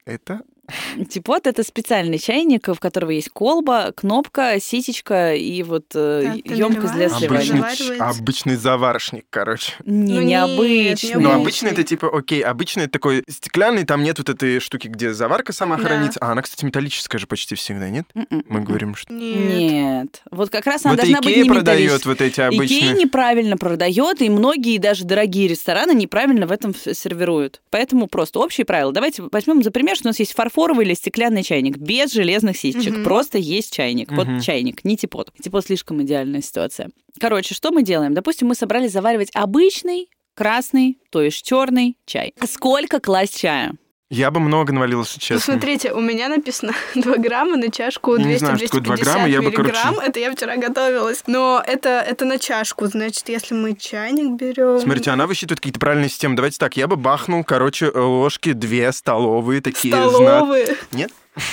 Это 0.04 0.42
Типот— 1.10 1.46
это 1.48 1.62
специальный 1.62 2.18
чайник, 2.18 2.68
в 2.68 2.78
которого 2.78 3.10
есть 3.10 3.30
колба, 3.30 3.92
кнопка, 3.92 4.58
ситечка 4.60 5.34
и 5.34 5.62
вот 5.62 5.86
э, 5.94 6.40
емкость 6.44 6.94
для 6.94 7.08
сливания. 7.08 7.62
Обычный, 7.62 7.96
обычный 7.96 8.56
заварочник, 8.56 9.26
короче. 9.30 9.74
Не, 9.84 10.14
ну, 10.14 10.22
необычный. 10.22 11.20
Ну, 11.20 11.30
обычный 11.32 11.70
это 11.70 11.82
типа, 11.82 12.10
окей, 12.16 12.42
обычный 12.42 12.84
это 12.84 12.92
такой 12.92 13.24
стеклянный, 13.28 13.84
там 13.84 14.02
нет 14.02 14.18
вот 14.18 14.28
этой 14.28 14.60
штуки, 14.60 14.88
где 14.88 15.12
заварка 15.12 15.52
сама 15.52 15.76
да. 15.76 15.84
хранится. 15.84 16.18
А 16.20 16.32
она, 16.32 16.42
кстати, 16.42 16.64
металлическая 16.64 17.18
же 17.18 17.26
почти 17.26 17.54
всегда, 17.54 17.88
нет? 17.88 18.06
Mm-mm. 18.14 18.26
М-м. 18.30 18.44
Мы 18.48 18.60
говорим, 18.60 18.94
что... 18.94 19.12
Нет. 19.12 19.60
нет. 19.70 20.22
Вот 20.30 20.50
как 20.50 20.66
раз 20.66 20.84
она 20.84 20.94
вот 20.94 21.00
должна 21.00 21.18
Икея 21.20 21.36
быть 21.36 21.44
не 21.44 21.50
продает 21.50 22.06
вот 22.06 22.20
эти 22.20 22.40
обычные. 22.40 22.78
Икея 22.80 22.94
неправильно 22.94 23.56
продает, 23.56 24.22
и 24.22 24.28
многие 24.28 24.78
даже 24.78 25.04
дорогие 25.04 25.48
рестораны 25.48 25.92
неправильно 25.92 26.46
в 26.46 26.52
этом 26.52 26.74
сервируют. 26.74 27.60
Поэтому 27.70 28.06
просто 28.06 28.40
общие 28.40 28.64
правила. 28.64 28.92
Давайте 28.92 29.22
возьмем 29.30 29.62
за 29.62 29.70
пример, 29.70 29.96
что 29.96 30.06
у 30.06 30.10
нас 30.10 30.18
есть 30.18 30.34
фарфоровый 30.56 30.86
или 30.86 30.94
стеклянный 30.94 31.42
чайник 31.42 31.76
без 31.76 32.12
железных 32.12 32.56
ситечек. 32.56 32.94
Угу. 32.96 33.04
Просто 33.04 33.38
есть 33.38 33.72
чайник. 33.72 34.10
Угу. 34.10 34.16
Вот 34.16 34.42
чайник, 34.42 34.84
не 34.84 34.96
типот. 34.96 35.30
Типот 35.40 35.66
слишком 35.66 36.02
идеальная 36.02 36.40
ситуация. 36.40 36.90
Короче, 37.20 37.54
что 37.54 37.70
мы 37.70 37.82
делаем? 37.82 38.14
Допустим, 38.14 38.48
мы 38.48 38.54
собрались 38.54 38.92
заваривать 38.92 39.30
обычный 39.34 40.08
красный, 40.34 40.98
то 41.10 41.22
есть 41.22 41.42
черный 41.42 41.96
чай. 42.06 42.34
А 42.38 42.46
сколько 42.46 43.00
класть 43.00 43.38
чая? 43.38 43.74
Я 44.08 44.30
бы 44.30 44.38
много 44.38 44.72
навалил, 44.72 45.00
если 45.00 45.18
честно. 45.18 45.54
Ну, 45.54 45.58
смотрите, 45.58 45.92
у 45.92 46.00
меня 46.00 46.28
написано 46.28 46.72
2 46.94 47.16
грамма 47.16 47.56
на 47.56 47.72
чашку 47.72 48.14
200 48.14 48.28
Не 48.28 48.38
знаю, 48.38 48.58
что 48.58 48.66
такое 48.66 48.82
2 48.82 48.96
грамма, 48.98 49.28
я 49.28 49.42
бы, 49.42 49.50
короче... 49.50 49.78
Это 50.00 50.20
я 50.20 50.32
вчера 50.32 50.56
готовилась. 50.56 51.24
Но 51.26 51.60
это, 51.66 52.04
это 52.06 52.24
на 52.24 52.38
чашку, 52.38 52.86
значит, 52.86 53.28
если 53.28 53.54
мы 53.54 53.74
чайник 53.74 54.40
берем... 54.40 54.78
Смотрите, 54.78 55.10
она 55.10 55.26
высчитывает 55.26 55.58
какие-то 55.58 55.80
правильные 55.80 56.08
системы. 56.08 56.36
Давайте 56.36 56.58
так, 56.58 56.76
я 56.76 56.86
бы 56.86 56.94
бахнул, 56.94 57.42
короче, 57.42 57.90
ложки 57.90 58.52
две 58.52 58.92
столовые 58.92 59.60
такие. 59.60 59.92
Столовые? 59.92 60.66
Зна... 60.66 60.76
Нет? 60.92 61.10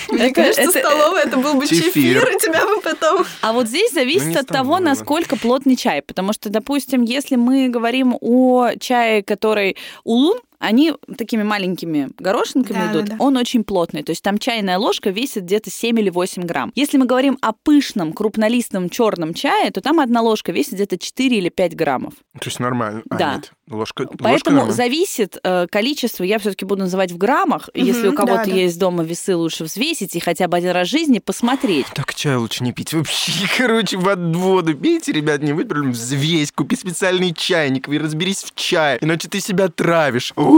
Мне 0.10 0.32
кажется, 0.32 0.70
столовая 0.70 1.26
это 1.26 1.38
был 1.38 1.56
бы 1.56 1.68
чефир, 1.68 2.24
и 2.30 2.39
тебя 2.39 2.66
бы 2.66 2.82
потом... 2.82 3.26
А 3.42 3.52
вот 3.52 3.68
здесь 3.68 3.92
зависит 3.92 4.36
ну, 4.36 4.39
от 4.39 4.48
того, 4.48 4.80
насколько 4.80 5.36
плотный 5.36 5.76
чай. 5.76 6.02
Потому 6.02 6.34
что, 6.34 6.50
допустим, 6.50 7.02
если 7.02 7.36
мы 7.36 7.68
говорим 7.68 8.16
о 8.22 8.72
чае, 8.80 9.24
который 9.24 9.76
улун, 10.04 10.39
они 10.63 10.93
такими 11.17 11.43
маленькими 11.43 12.10
горошинками 12.17 12.78
да, 12.78 12.91
идут, 12.91 13.06
да, 13.06 13.15
да. 13.17 13.23
он 13.23 13.38
очень 13.38 13.63
плотный. 13.63 14.04
То 14.04 14.12
есть 14.12 14.23
там 14.23 14.38
чайная 14.38 14.78
ложка 14.78 15.10
весит 15.10 15.43
где-то 15.43 15.69
7 15.69 15.99
или 15.99 16.10
8 16.10 16.43
грамм. 16.43 16.71
Если 16.76 16.97
мы 16.97 17.06
говорим 17.06 17.38
о 17.41 17.52
пышном, 17.52 18.13
крупнолистном 18.13 18.89
черном 18.89 19.34
чае, 19.34 19.71
то 19.71 19.82
там 19.82 19.99
одна 19.99 20.21
ложка 20.21 20.52
весит 20.52 20.73
где-то 20.73 20.97
4 20.97 21.38
или 21.38 21.49
5 21.49 21.76
граммов. 21.76 22.13
То 22.39 22.45
есть 22.45 22.60
нормально. 22.60 23.04
А, 23.10 23.17
да. 23.17 23.36
нет. 23.36 23.52
Ложка, 23.69 24.08
Поэтому 24.19 24.60
ложка 24.60 24.73
зависит 24.73 25.38
э, 25.41 25.67
количество, 25.67 26.23
я 26.23 26.38
все-таки 26.38 26.65
буду 26.65 26.82
называть 26.82 27.12
в 27.12 27.17
граммах. 27.17 27.69
Угу, 27.73 27.86
Если 27.86 28.08
у 28.10 28.13
кого-то 28.13 28.45
да, 28.45 28.52
да. 28.52 28.52
есть 28.52 28.78
дома 28.78 29.04
весы, 29.04 29.36
лучше 29.36 29.63
взвесить 29.63 30.15
и 30.15 30.19
хотя 30.19 30.47
бы 30.47 30.58
один 30.58 30.71
раз 30.71 30.88
в 30.88 30.91
жизни 30.91 31.19
посмотреть. 31.19 31.88
Так 31.95 32.13
чай 32.13 32.36
лучше 32.36 32.63
не 32.63 32.73
пить. 32.73 32.93
Вообще, 32.93 33.32
короче, 33.58 33.97
в 33.97 34.15
воду 34.34 34.76
пейте, 34.76 35.13
ребят, 35.13 35.41
не 35.41 35.54
проблем, 35.54 35.91
взвесь, 35.91 36.52
купи 36.52 36.76
специальный 36.76 37.34
чайник 37.34 37.88
и 37.88 37.97
разберись 37.97 38.43
в 38.43 38.54
чае, 38.54 38.97
иначе 39.02 39.30
ты 39.30 39.39
себя 39.39 39.69
травишь. 39.69 40.34
Ой, 40.36 40.53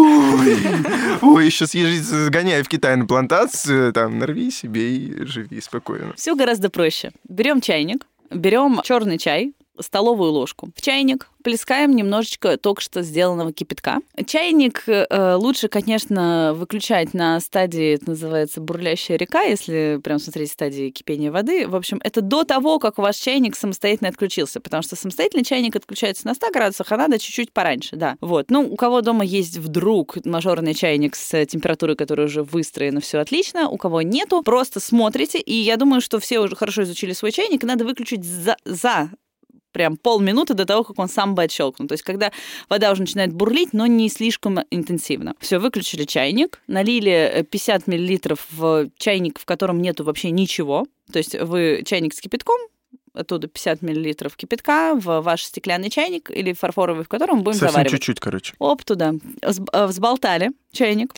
ой, 1.21 1.45
еще 1.45 1.67
съезжай, 1.67 1.97
сгоняй 1.97 2.63
в 2.63 2.67
Китай 2.67 2.95
на 2.95 3.05
плантацию, 3.05 3.93
там, 3.93 4.19
нарви 4.19 4.51
себе 4.51 4.95
и 4.95 5.25
живи 5.25 5.61
спокойно. 5.61 6.13
Все 6.15 6.35
гораздо 6.35 6.69
проще. 6.69 7.11
Берем 7.27 7.61
чайник, 7.61 8.05
берем 8.31 8.81
черный 8.83 9.17
чай, 9.17 9.53
столовую 9.79 10.31
ложку 10.31 10.69
в 10.75 10.81
чайник, 10.81 11.29
плескаем 11.43 11.95
немножечко 11.95 12.57
только 12.57 12.81
что 12.81 13.03
сделанного 13.03 13.53
кипятка. 13.53 13.99
Чайник 14.25 14.83
э, 14.87 15.35
лучше, 15.35 15.67
конечно, 15.67 16.53
выключать 16.55 17.13
на 17.13 17.39
стадии, 17.39 17.93
это 17.93 18.09
называется 18.09 18.61
бурлящая 18.61 19.17
река, 19.17 19.43
если 19.43 19.99
прям 20.03 20.17
смотреть 20.17 20.51
стадии 20.51 20.89
кипения 20.89 21.31
воды. 21.31 21.67
В 21.67 21.75
общем, 21.75 22.01
это 22.03 22.21
до 22.21 22.45
того, 22.45 22.79
как 22.79 22.97
у 22.97 23.03
вас 23.03 23.15
чайник 23.15 23.55
самостоятельно 23.55 24.09
отключился, 24.09 24.59
потому 24.59 24.81
что 24.81 24.95
самостоятельный 24.95 25.43
чайник 25.43 25.75
отключается 25.75 26.25
на 26.25 26.33
100 26.33 26.51
градусах, 26.51 26.91
а 26.91 26.97
надо 26.97 27.19
чуть-чуть 27.19 27.53
пораньше, 27.53 27.95
да. 27.95 28.15
Вот. 28.21 28.49
Ну, 28.49 28.61
у 28.61 28.75
кого 28.75 29.01
дома 29.01 29.23
есть 29.23 29.57
вдруг 29.57 30.17
мажорный 30.25 30.73
чайник 30.73 31.15
с 31.15 31.45
температурой, 31.45 31.95
которая 31.95 32.25
уже 32.25 32.41
выстроена, 32.41 33.01
все 33.01 33.19
отлично. 33.19 33.69
У 33.69 33.77
кого 33.77 34.01
нету, 34.01 34.41
просто 34.41 34.79
смотрите. 34.79 35.39
И 35.39 35.53
я 35.53 35.77
думаю, 35.77 36.01
что 36.01 36.19
все 36.19 36.39
уже 36.39 36.55
хорошо 36.55 36.83
изучили 36.83 37.13
свой 37.13 37.31
чайник, 37.31 37.63
и 37.63 37.67
надо 37.67 37.85
выключить 37.85 38.25
за, 38.25 38.57
за 38.65 39.11
прям 39.75 39.97
полминуты 39.97 40.53
до 40.53 40.65
того, 40.65 40.85
как 40.85 40.97
он 40.99 41.09
сам 41.09 41.35
будет 41.35 41.51
щелкнуть. 41.51 41.89
То 41.89 41.95
есть, 41.95 42.03
когда 42.05 42.31
вода 42.69 42.93
уже 42.93 43.01
начинает 43.01 43.33
бурлить, 43.33 43.73
но 43.73 43.85
не 43.87 44.07
слишком 44.07 44.59
интенсивно. 44.71 45.35
Все, 45.41 45.59
выключили 45.59 46.05
чайник, 46.05 46.61
налили 46.67 47.45
50 47.51 47.89
э, 47.89 47.91
мл 47.91 48.37
в 48.51 48.89
чайник, 48.97 49.37
в 49.37 49.43
котором 49.43 49.81
нету 49.81 50.05
вообще 50.05 50.31
ничего. 50.31 50.87
То 51.11 51.17
есть 51.17 51.37
вы 51.37 51.83
чайник 51.85 52.13
с 52.13 52.21
кипятком, 52.21 52.55
оттуда 53.13 53.49
50 53.49 53.81
мл 53.81 54.29
кипятка 54.37 54.95
в 54.95 55.19
ваш 55.19 55.43
стеклянный 55.43 55.89
чайник 55.89 56.31
или 56.31 56.53
фарфоровый, 56.53 57.03
в 57.03 57.09
котором 57.09 57.43
будем 57.43 57.59
Совсем 57.59 57.73
заваривать. 57.73 57.91
чуть-чуть, 57.91 58.21
короче. 58.21 58.53
Оп, 58.59 58.81
туда. 58.85 59.13
Э, 59.41 59.87
взболтали 59.87 60.51
чайник 60.71 61.13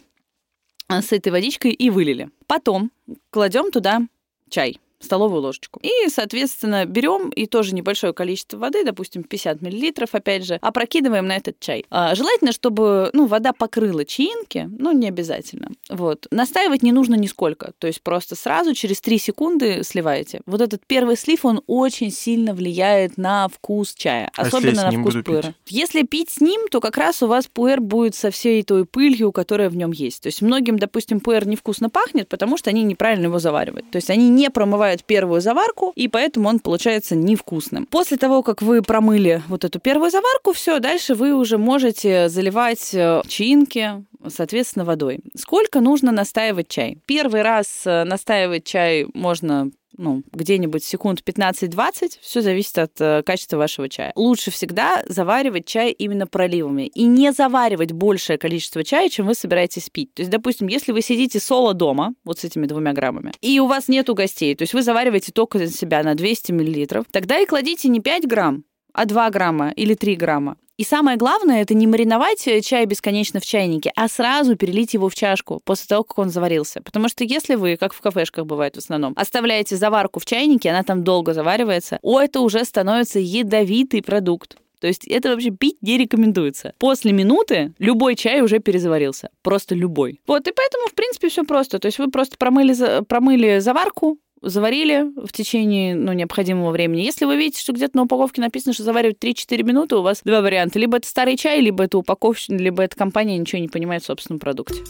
э, 0.89 1.01
с 1.03 1.11
этой 1.11 1.31
водичкой 1.31 1.73
и 1.73 1.91
вылили. 1.91 2.31
Потом 2.47 2.89
кладем 3.29 3.69
туда 3.69 4.01
чай 4.49 4.79
столовую 4.99 5.41
ложечку. 5.41 5.79
И, 5.83 6.09
соответственно, 6.09 6.85
берем 6.85 7.29
и 7.29 7.45
тоже 7.45 7.73
небольшое 7.73 8.13
количество 8.13 8.57
воды, 8.57 8.83
допустим, 8.83 9.23
50 9.23 9.61
миллилитров, 9.61 10.15
опять 10.15 10.45
же, 10.45 10.55
опрокидываем 10.61 11.27
на 11.27 11.35
этот 11.35 11.59
чай. 11.59 11.85
А, 11.89 12.15
желательно, 12.15 12.51
чтобы 12.51 13.09
ну, 13.13 13.27
вода 13.27 13.53
покрыла 13.53 14.05
чаинки, 14.05 14.69
но 14.79 14.91
не 14.91 15.07
обязательно. 15.07 15.69
Вот. 15.89 16.27
Настаивать 16.31 16.83
не 16.83 16.91
нужно 16.91 17.15
нисколько, 17.15 17.73
то 17.77 17.87
есть 17.87 18.01
просто 18.01 18.35
сразу 18.35 18.73
через 18.73 19.01
3 19.01 19.17
секунды 19.17 19.83
сливаете. 19.83 20.41
Вот 20.45 20.61
этот 20.61 20.85
первый 20.85 21.17
слив, 21.17 21.45
он 21.45 21.61
очень 21.67 22.11
сильно 22.11 22.53
влияет 22.53 23.17
на 23.17 23.47
вкус 23.47 23.93
чая, 23.93 24.31
а 24.35 24.43
особенно 24.43 24.89
на 24.89 24.91
вкус 24.91 25.15
пуэра. 25.23 25.53
Если 25.67 26.03
пить 26.03 26.31
с 26.31 26.41
ним, 26.41 26.67
то 26.69 26.79
как 26.79 26.97
раз 26.97 27.21
у 27.23 27.27
вас 27.27 27.47
пуэр 27.47 27.81
будет 27.81 28.15
со 28.15 28.31
всей 28.31 28.63
той 28.63 28.85
пылью, 28.85 29.31
которая 29.31 29.69
в 29.69 29.75
нем 29.75 29.91
есть. 29.91 30.23
То 30.23 30.27
есть 30.27 30.41
многим, 30.41 30.79
допустим, 30.79 31.19
пуэр 31.19 31.47
невкусно 31.47 31.89
пахнет, 31.89 32.27
потому 32.27 32.57
что 32.57 32.69
они 32.69 32.83
неправильно 32.83 33.25
его 33.25 33.39
заваривают. 33.39 33.89
То 33.91 33.97
есть 33.97 34.09
они 34.09 34.29
не 34.29 34.49
промывают 34.49 34.86
промывают 34.87 35.03
первую 35.03 35.41
заварку, 35.41 35.91
и 35.95 36.07
поэтому 36.07 36.49
он 36.49 36.59
получается 36.59 37.15
невкусным. 37.15 37.85
После 37.85 38.17
того, 38.17 38.43
как 38.43 38.61
вы 38.61 38.81
промыли 38.81 39.41
вот 39.47 39.65
эту 39.65 39.79
первую 39.79 40.11
заварку, 40.11 40.53
все, 40.53 40.79
дальше 40.79 41.13
вы 41.13 41.33
уже 41.33 41.57
можете 41.57 42.29
заливать 42.29 42.93
э, 42.93 43.21
чинки, 43.27 44.03
соответственно, 44.27 44.85
водой. 44.85 45.19
Сколько 45.35 45.81
нужно 45.81 46.11
настаивать 46.11 46.69
чай? 46.69 46.97
Первый 47.05 47.41
раз 47.41 47.67
э, 47.85 48.03
настаивать 48.05 48.63
чай 48.63 49.07
можно 49.13 49.71
ну, 49.97 50.23
где-нибудь 50.31 50.83
секунд 50.83 51.21
15-20, 51.25 52.19
все 52.21 52.41
зависит 52.41 52.77
от 52.77 52.91
э, 52.99 53.23
качества 53.23 53.57
вашего 53.57 53.89
чая. 53.89 54.11
Лучше 54.15 54.51
всегда 54.51 55.03
заваривать 55.07 55.65
чай 55.65 55.91
именно 55.91 56.27
проливами 56.27 56.87
и 56.87 57.03
не 57.03 57.31
заваривать 57.31 57.91
большее 57.91 58.37
количество 58.37 58.83
чая, 58.83 59.09
чем 59.09 59.25
вы 59.27 59.33
собираетесь 59.33 59.89
пить. 59.89 60.13
То 60.13 60.21
есть, 60.21 60.31
допустим, 60.31 60.67
если 60.67 60.91
вы 60.91 61.01
сидите 61.01 61.39
соло 61.39 61.73
дома, 61.73 62.13
вот 62.23 62.39
с 62.39 62.43
этими 62.43 62.65
двумя 62.65 62.93
граммами, 62.93 63.33
и 63.41 63.59
у 63.59 63.67
вас 63.67 63.87
нету 63.87 64.13
гостей, 64.13 64.55
то 64.55 64.63
есть 64.63 64.73
вы 64.73 64.83
завариваете 64.83 65.31
только 65.31 65.57
для 65.57 65.67
себя 65.67 66.03
на 66.03 66.15
200 66.15 66.51
миллилитров, 66.51 67.05
тогда 67.11 67.39
и 67.39 67.45
кладите 67.45 67.89
не 67.89 67.99
5 67.99 68.27
грамм, 68.27 68.63
а 68.93 69.05
2 69.05 69.29
грамма 69.31 69.71
или 69.71 69.93
3 69.93 70.15
грамма. 70.15 70.57
И 70.77 70.83
самое 70.83 71.17
главное, 71.17 71.63
это 71.63 71.73
не 71.73 71.87
мариновать 71.87 72.47
э, 72.47 72.61
чай 72.61 72.85
бесконечно 72.85 73.39
в 73.39 73.45
чайнике, 73.45 73.91
а 73.95 74.07
сразу 74.07 74.55
перелить 74.55 74.93
его 74.93 75.09
в 75.09 75.15
чашку 75.15 75.59
после 75.65 75.87
того, 75.87 76.03
как 76.03 76.19
он 76.19 76.29
заварился. 76.29 76.81
Потому 76.83 77.09
что 77.09 77.23
если 77.23 77.55
вы, 77.55 77.77
как 77.77 77.93
в 77.93 78.01
кафешках 78.01 78.45
бывает 78.45 78.75
в 78.75 78.79
основном, 78.79 79.13
оставляете 79.15 79.75
заварку 79.75 80.19
в 80.19 80.25
чайнике, 80.25 80.69
она 80.69 80.83
там 80.83 81.03
долго 81.03 81.33
заваривается, 81.33 81.97
о, 82.03 82.21
это 82.21 82.41
уже 82.41 82.63
становится 82.63 83.17
ядовитый 83.17 84.03
продукт. 84.03 84.57
То 84.79 84.85
есть 84.85 85.07
это 85.07 85.29
вообще 85.29 85.49
пить 85.49 85.77
не 85.81 85.97
рекомендуется. 85.97 86.75
После 86.77 87.11
минуты 87.11 87.73
любой 87.79 88.15
чай 88.15 88.41
уже 88.41 88.59
перезаварился. 88.59 89.29
Просто 89.41 89.73
любой. 89.73 90.21
Вот, 90.27 90.47
и 90.47 90.51
поэтому, 90.51 90.87
в 90.87 90.93
принципе, 90.93 91.29
все 91.29 91.43
просто. 91.43 91.79
То 91.79 91.87
есть 91.87 91.97
вы 91.97 92.11
просто 92.11 92.37
промыли, 92.37 93.03
промыли 93.05 93.57
заварку, 93.57 94.19
заварили 94.41 95.05
в 95.15 95.31
течение 95.31 95.95
ну, 95.95 96.13
необходимого 96.13 96.71
времени. 96.71 97.01
Если 97.01 97.25
вы 97.25 97.37
видите, 97.37 97.61
что 97.61 97.73
где-то 97.73 97.97
на 97.97 98.03
упаковке 98.03 98.41
написано, 98.41 98.73
что 98.73 98.83
заваривать 98.83 99.17
3-4 99.19 99.63
минуты, 99.63 99.95
у 99.95 100.01
вас 100.01 100.21
два 100.23 100.41
варианта. 100.41 100.79
Либо 100.79 100.97
это 100.97 101.07
старый 101.07 101.37
чай, 101.37 101.61
либо 101.61 101.83
это 101.83 101.97
упаковщик, 101.97 102.59
либо 102.59 102.83
эта 102.83 102.95
компания 102.95 103.37
ничего 103.37 103.61
не 103.61 103.67
понимает 103.67 104.03
в 104.03 104.05
собственном 104.05 104.39
продукте. 104.39 104.81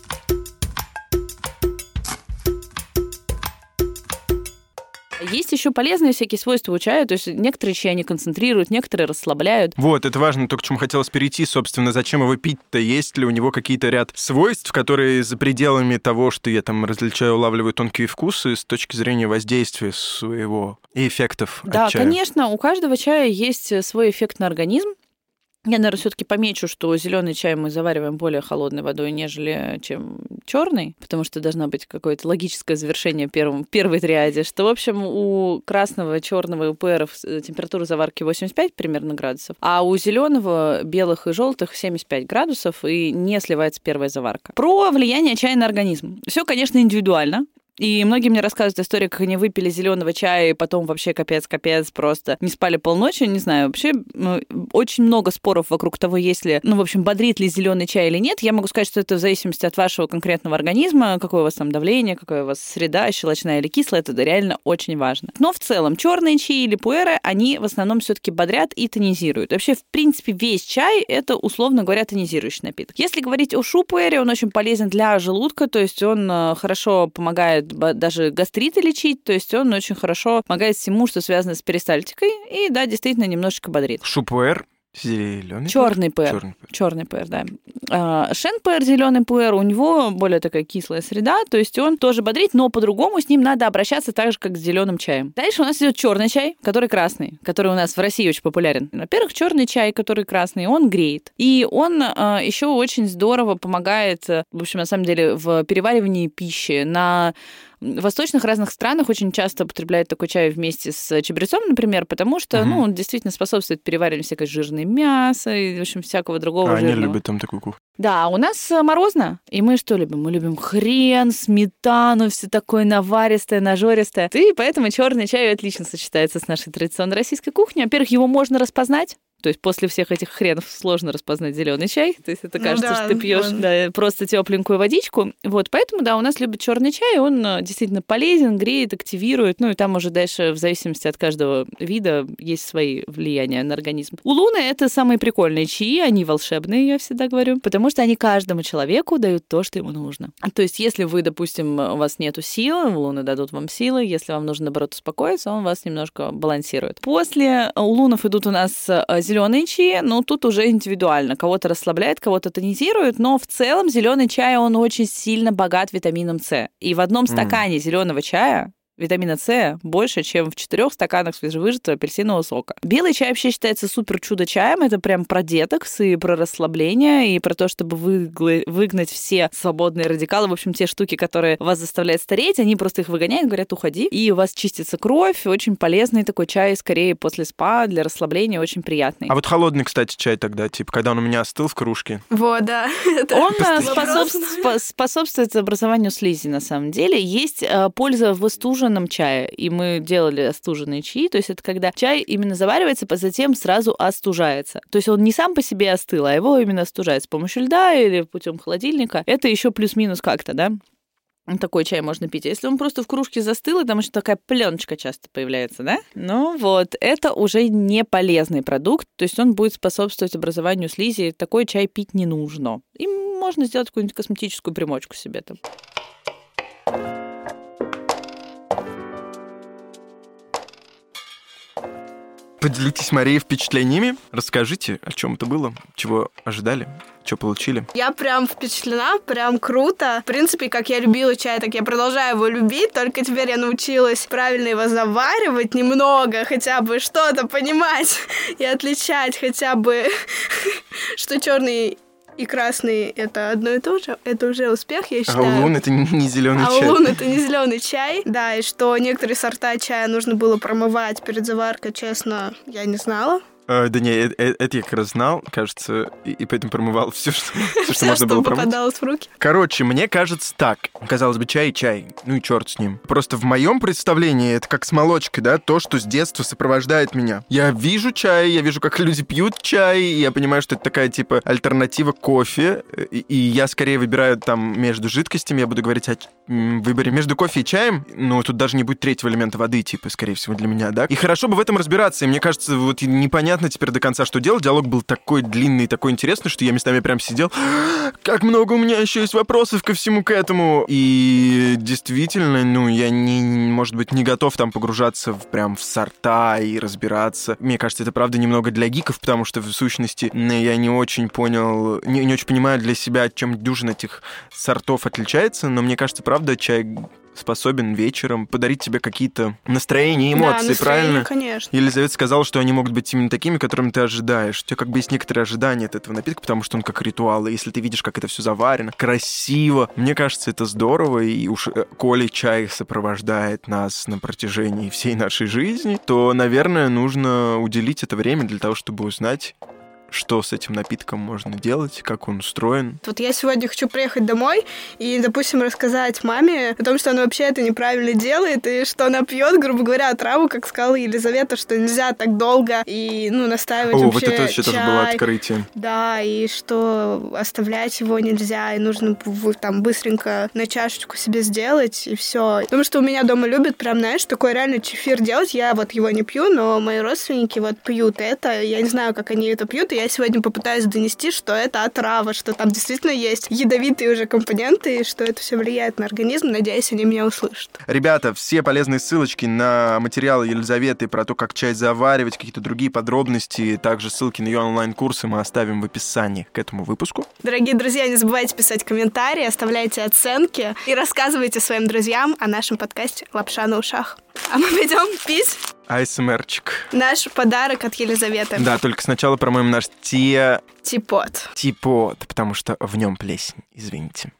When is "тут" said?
160.23-160.45, 288.43-288.57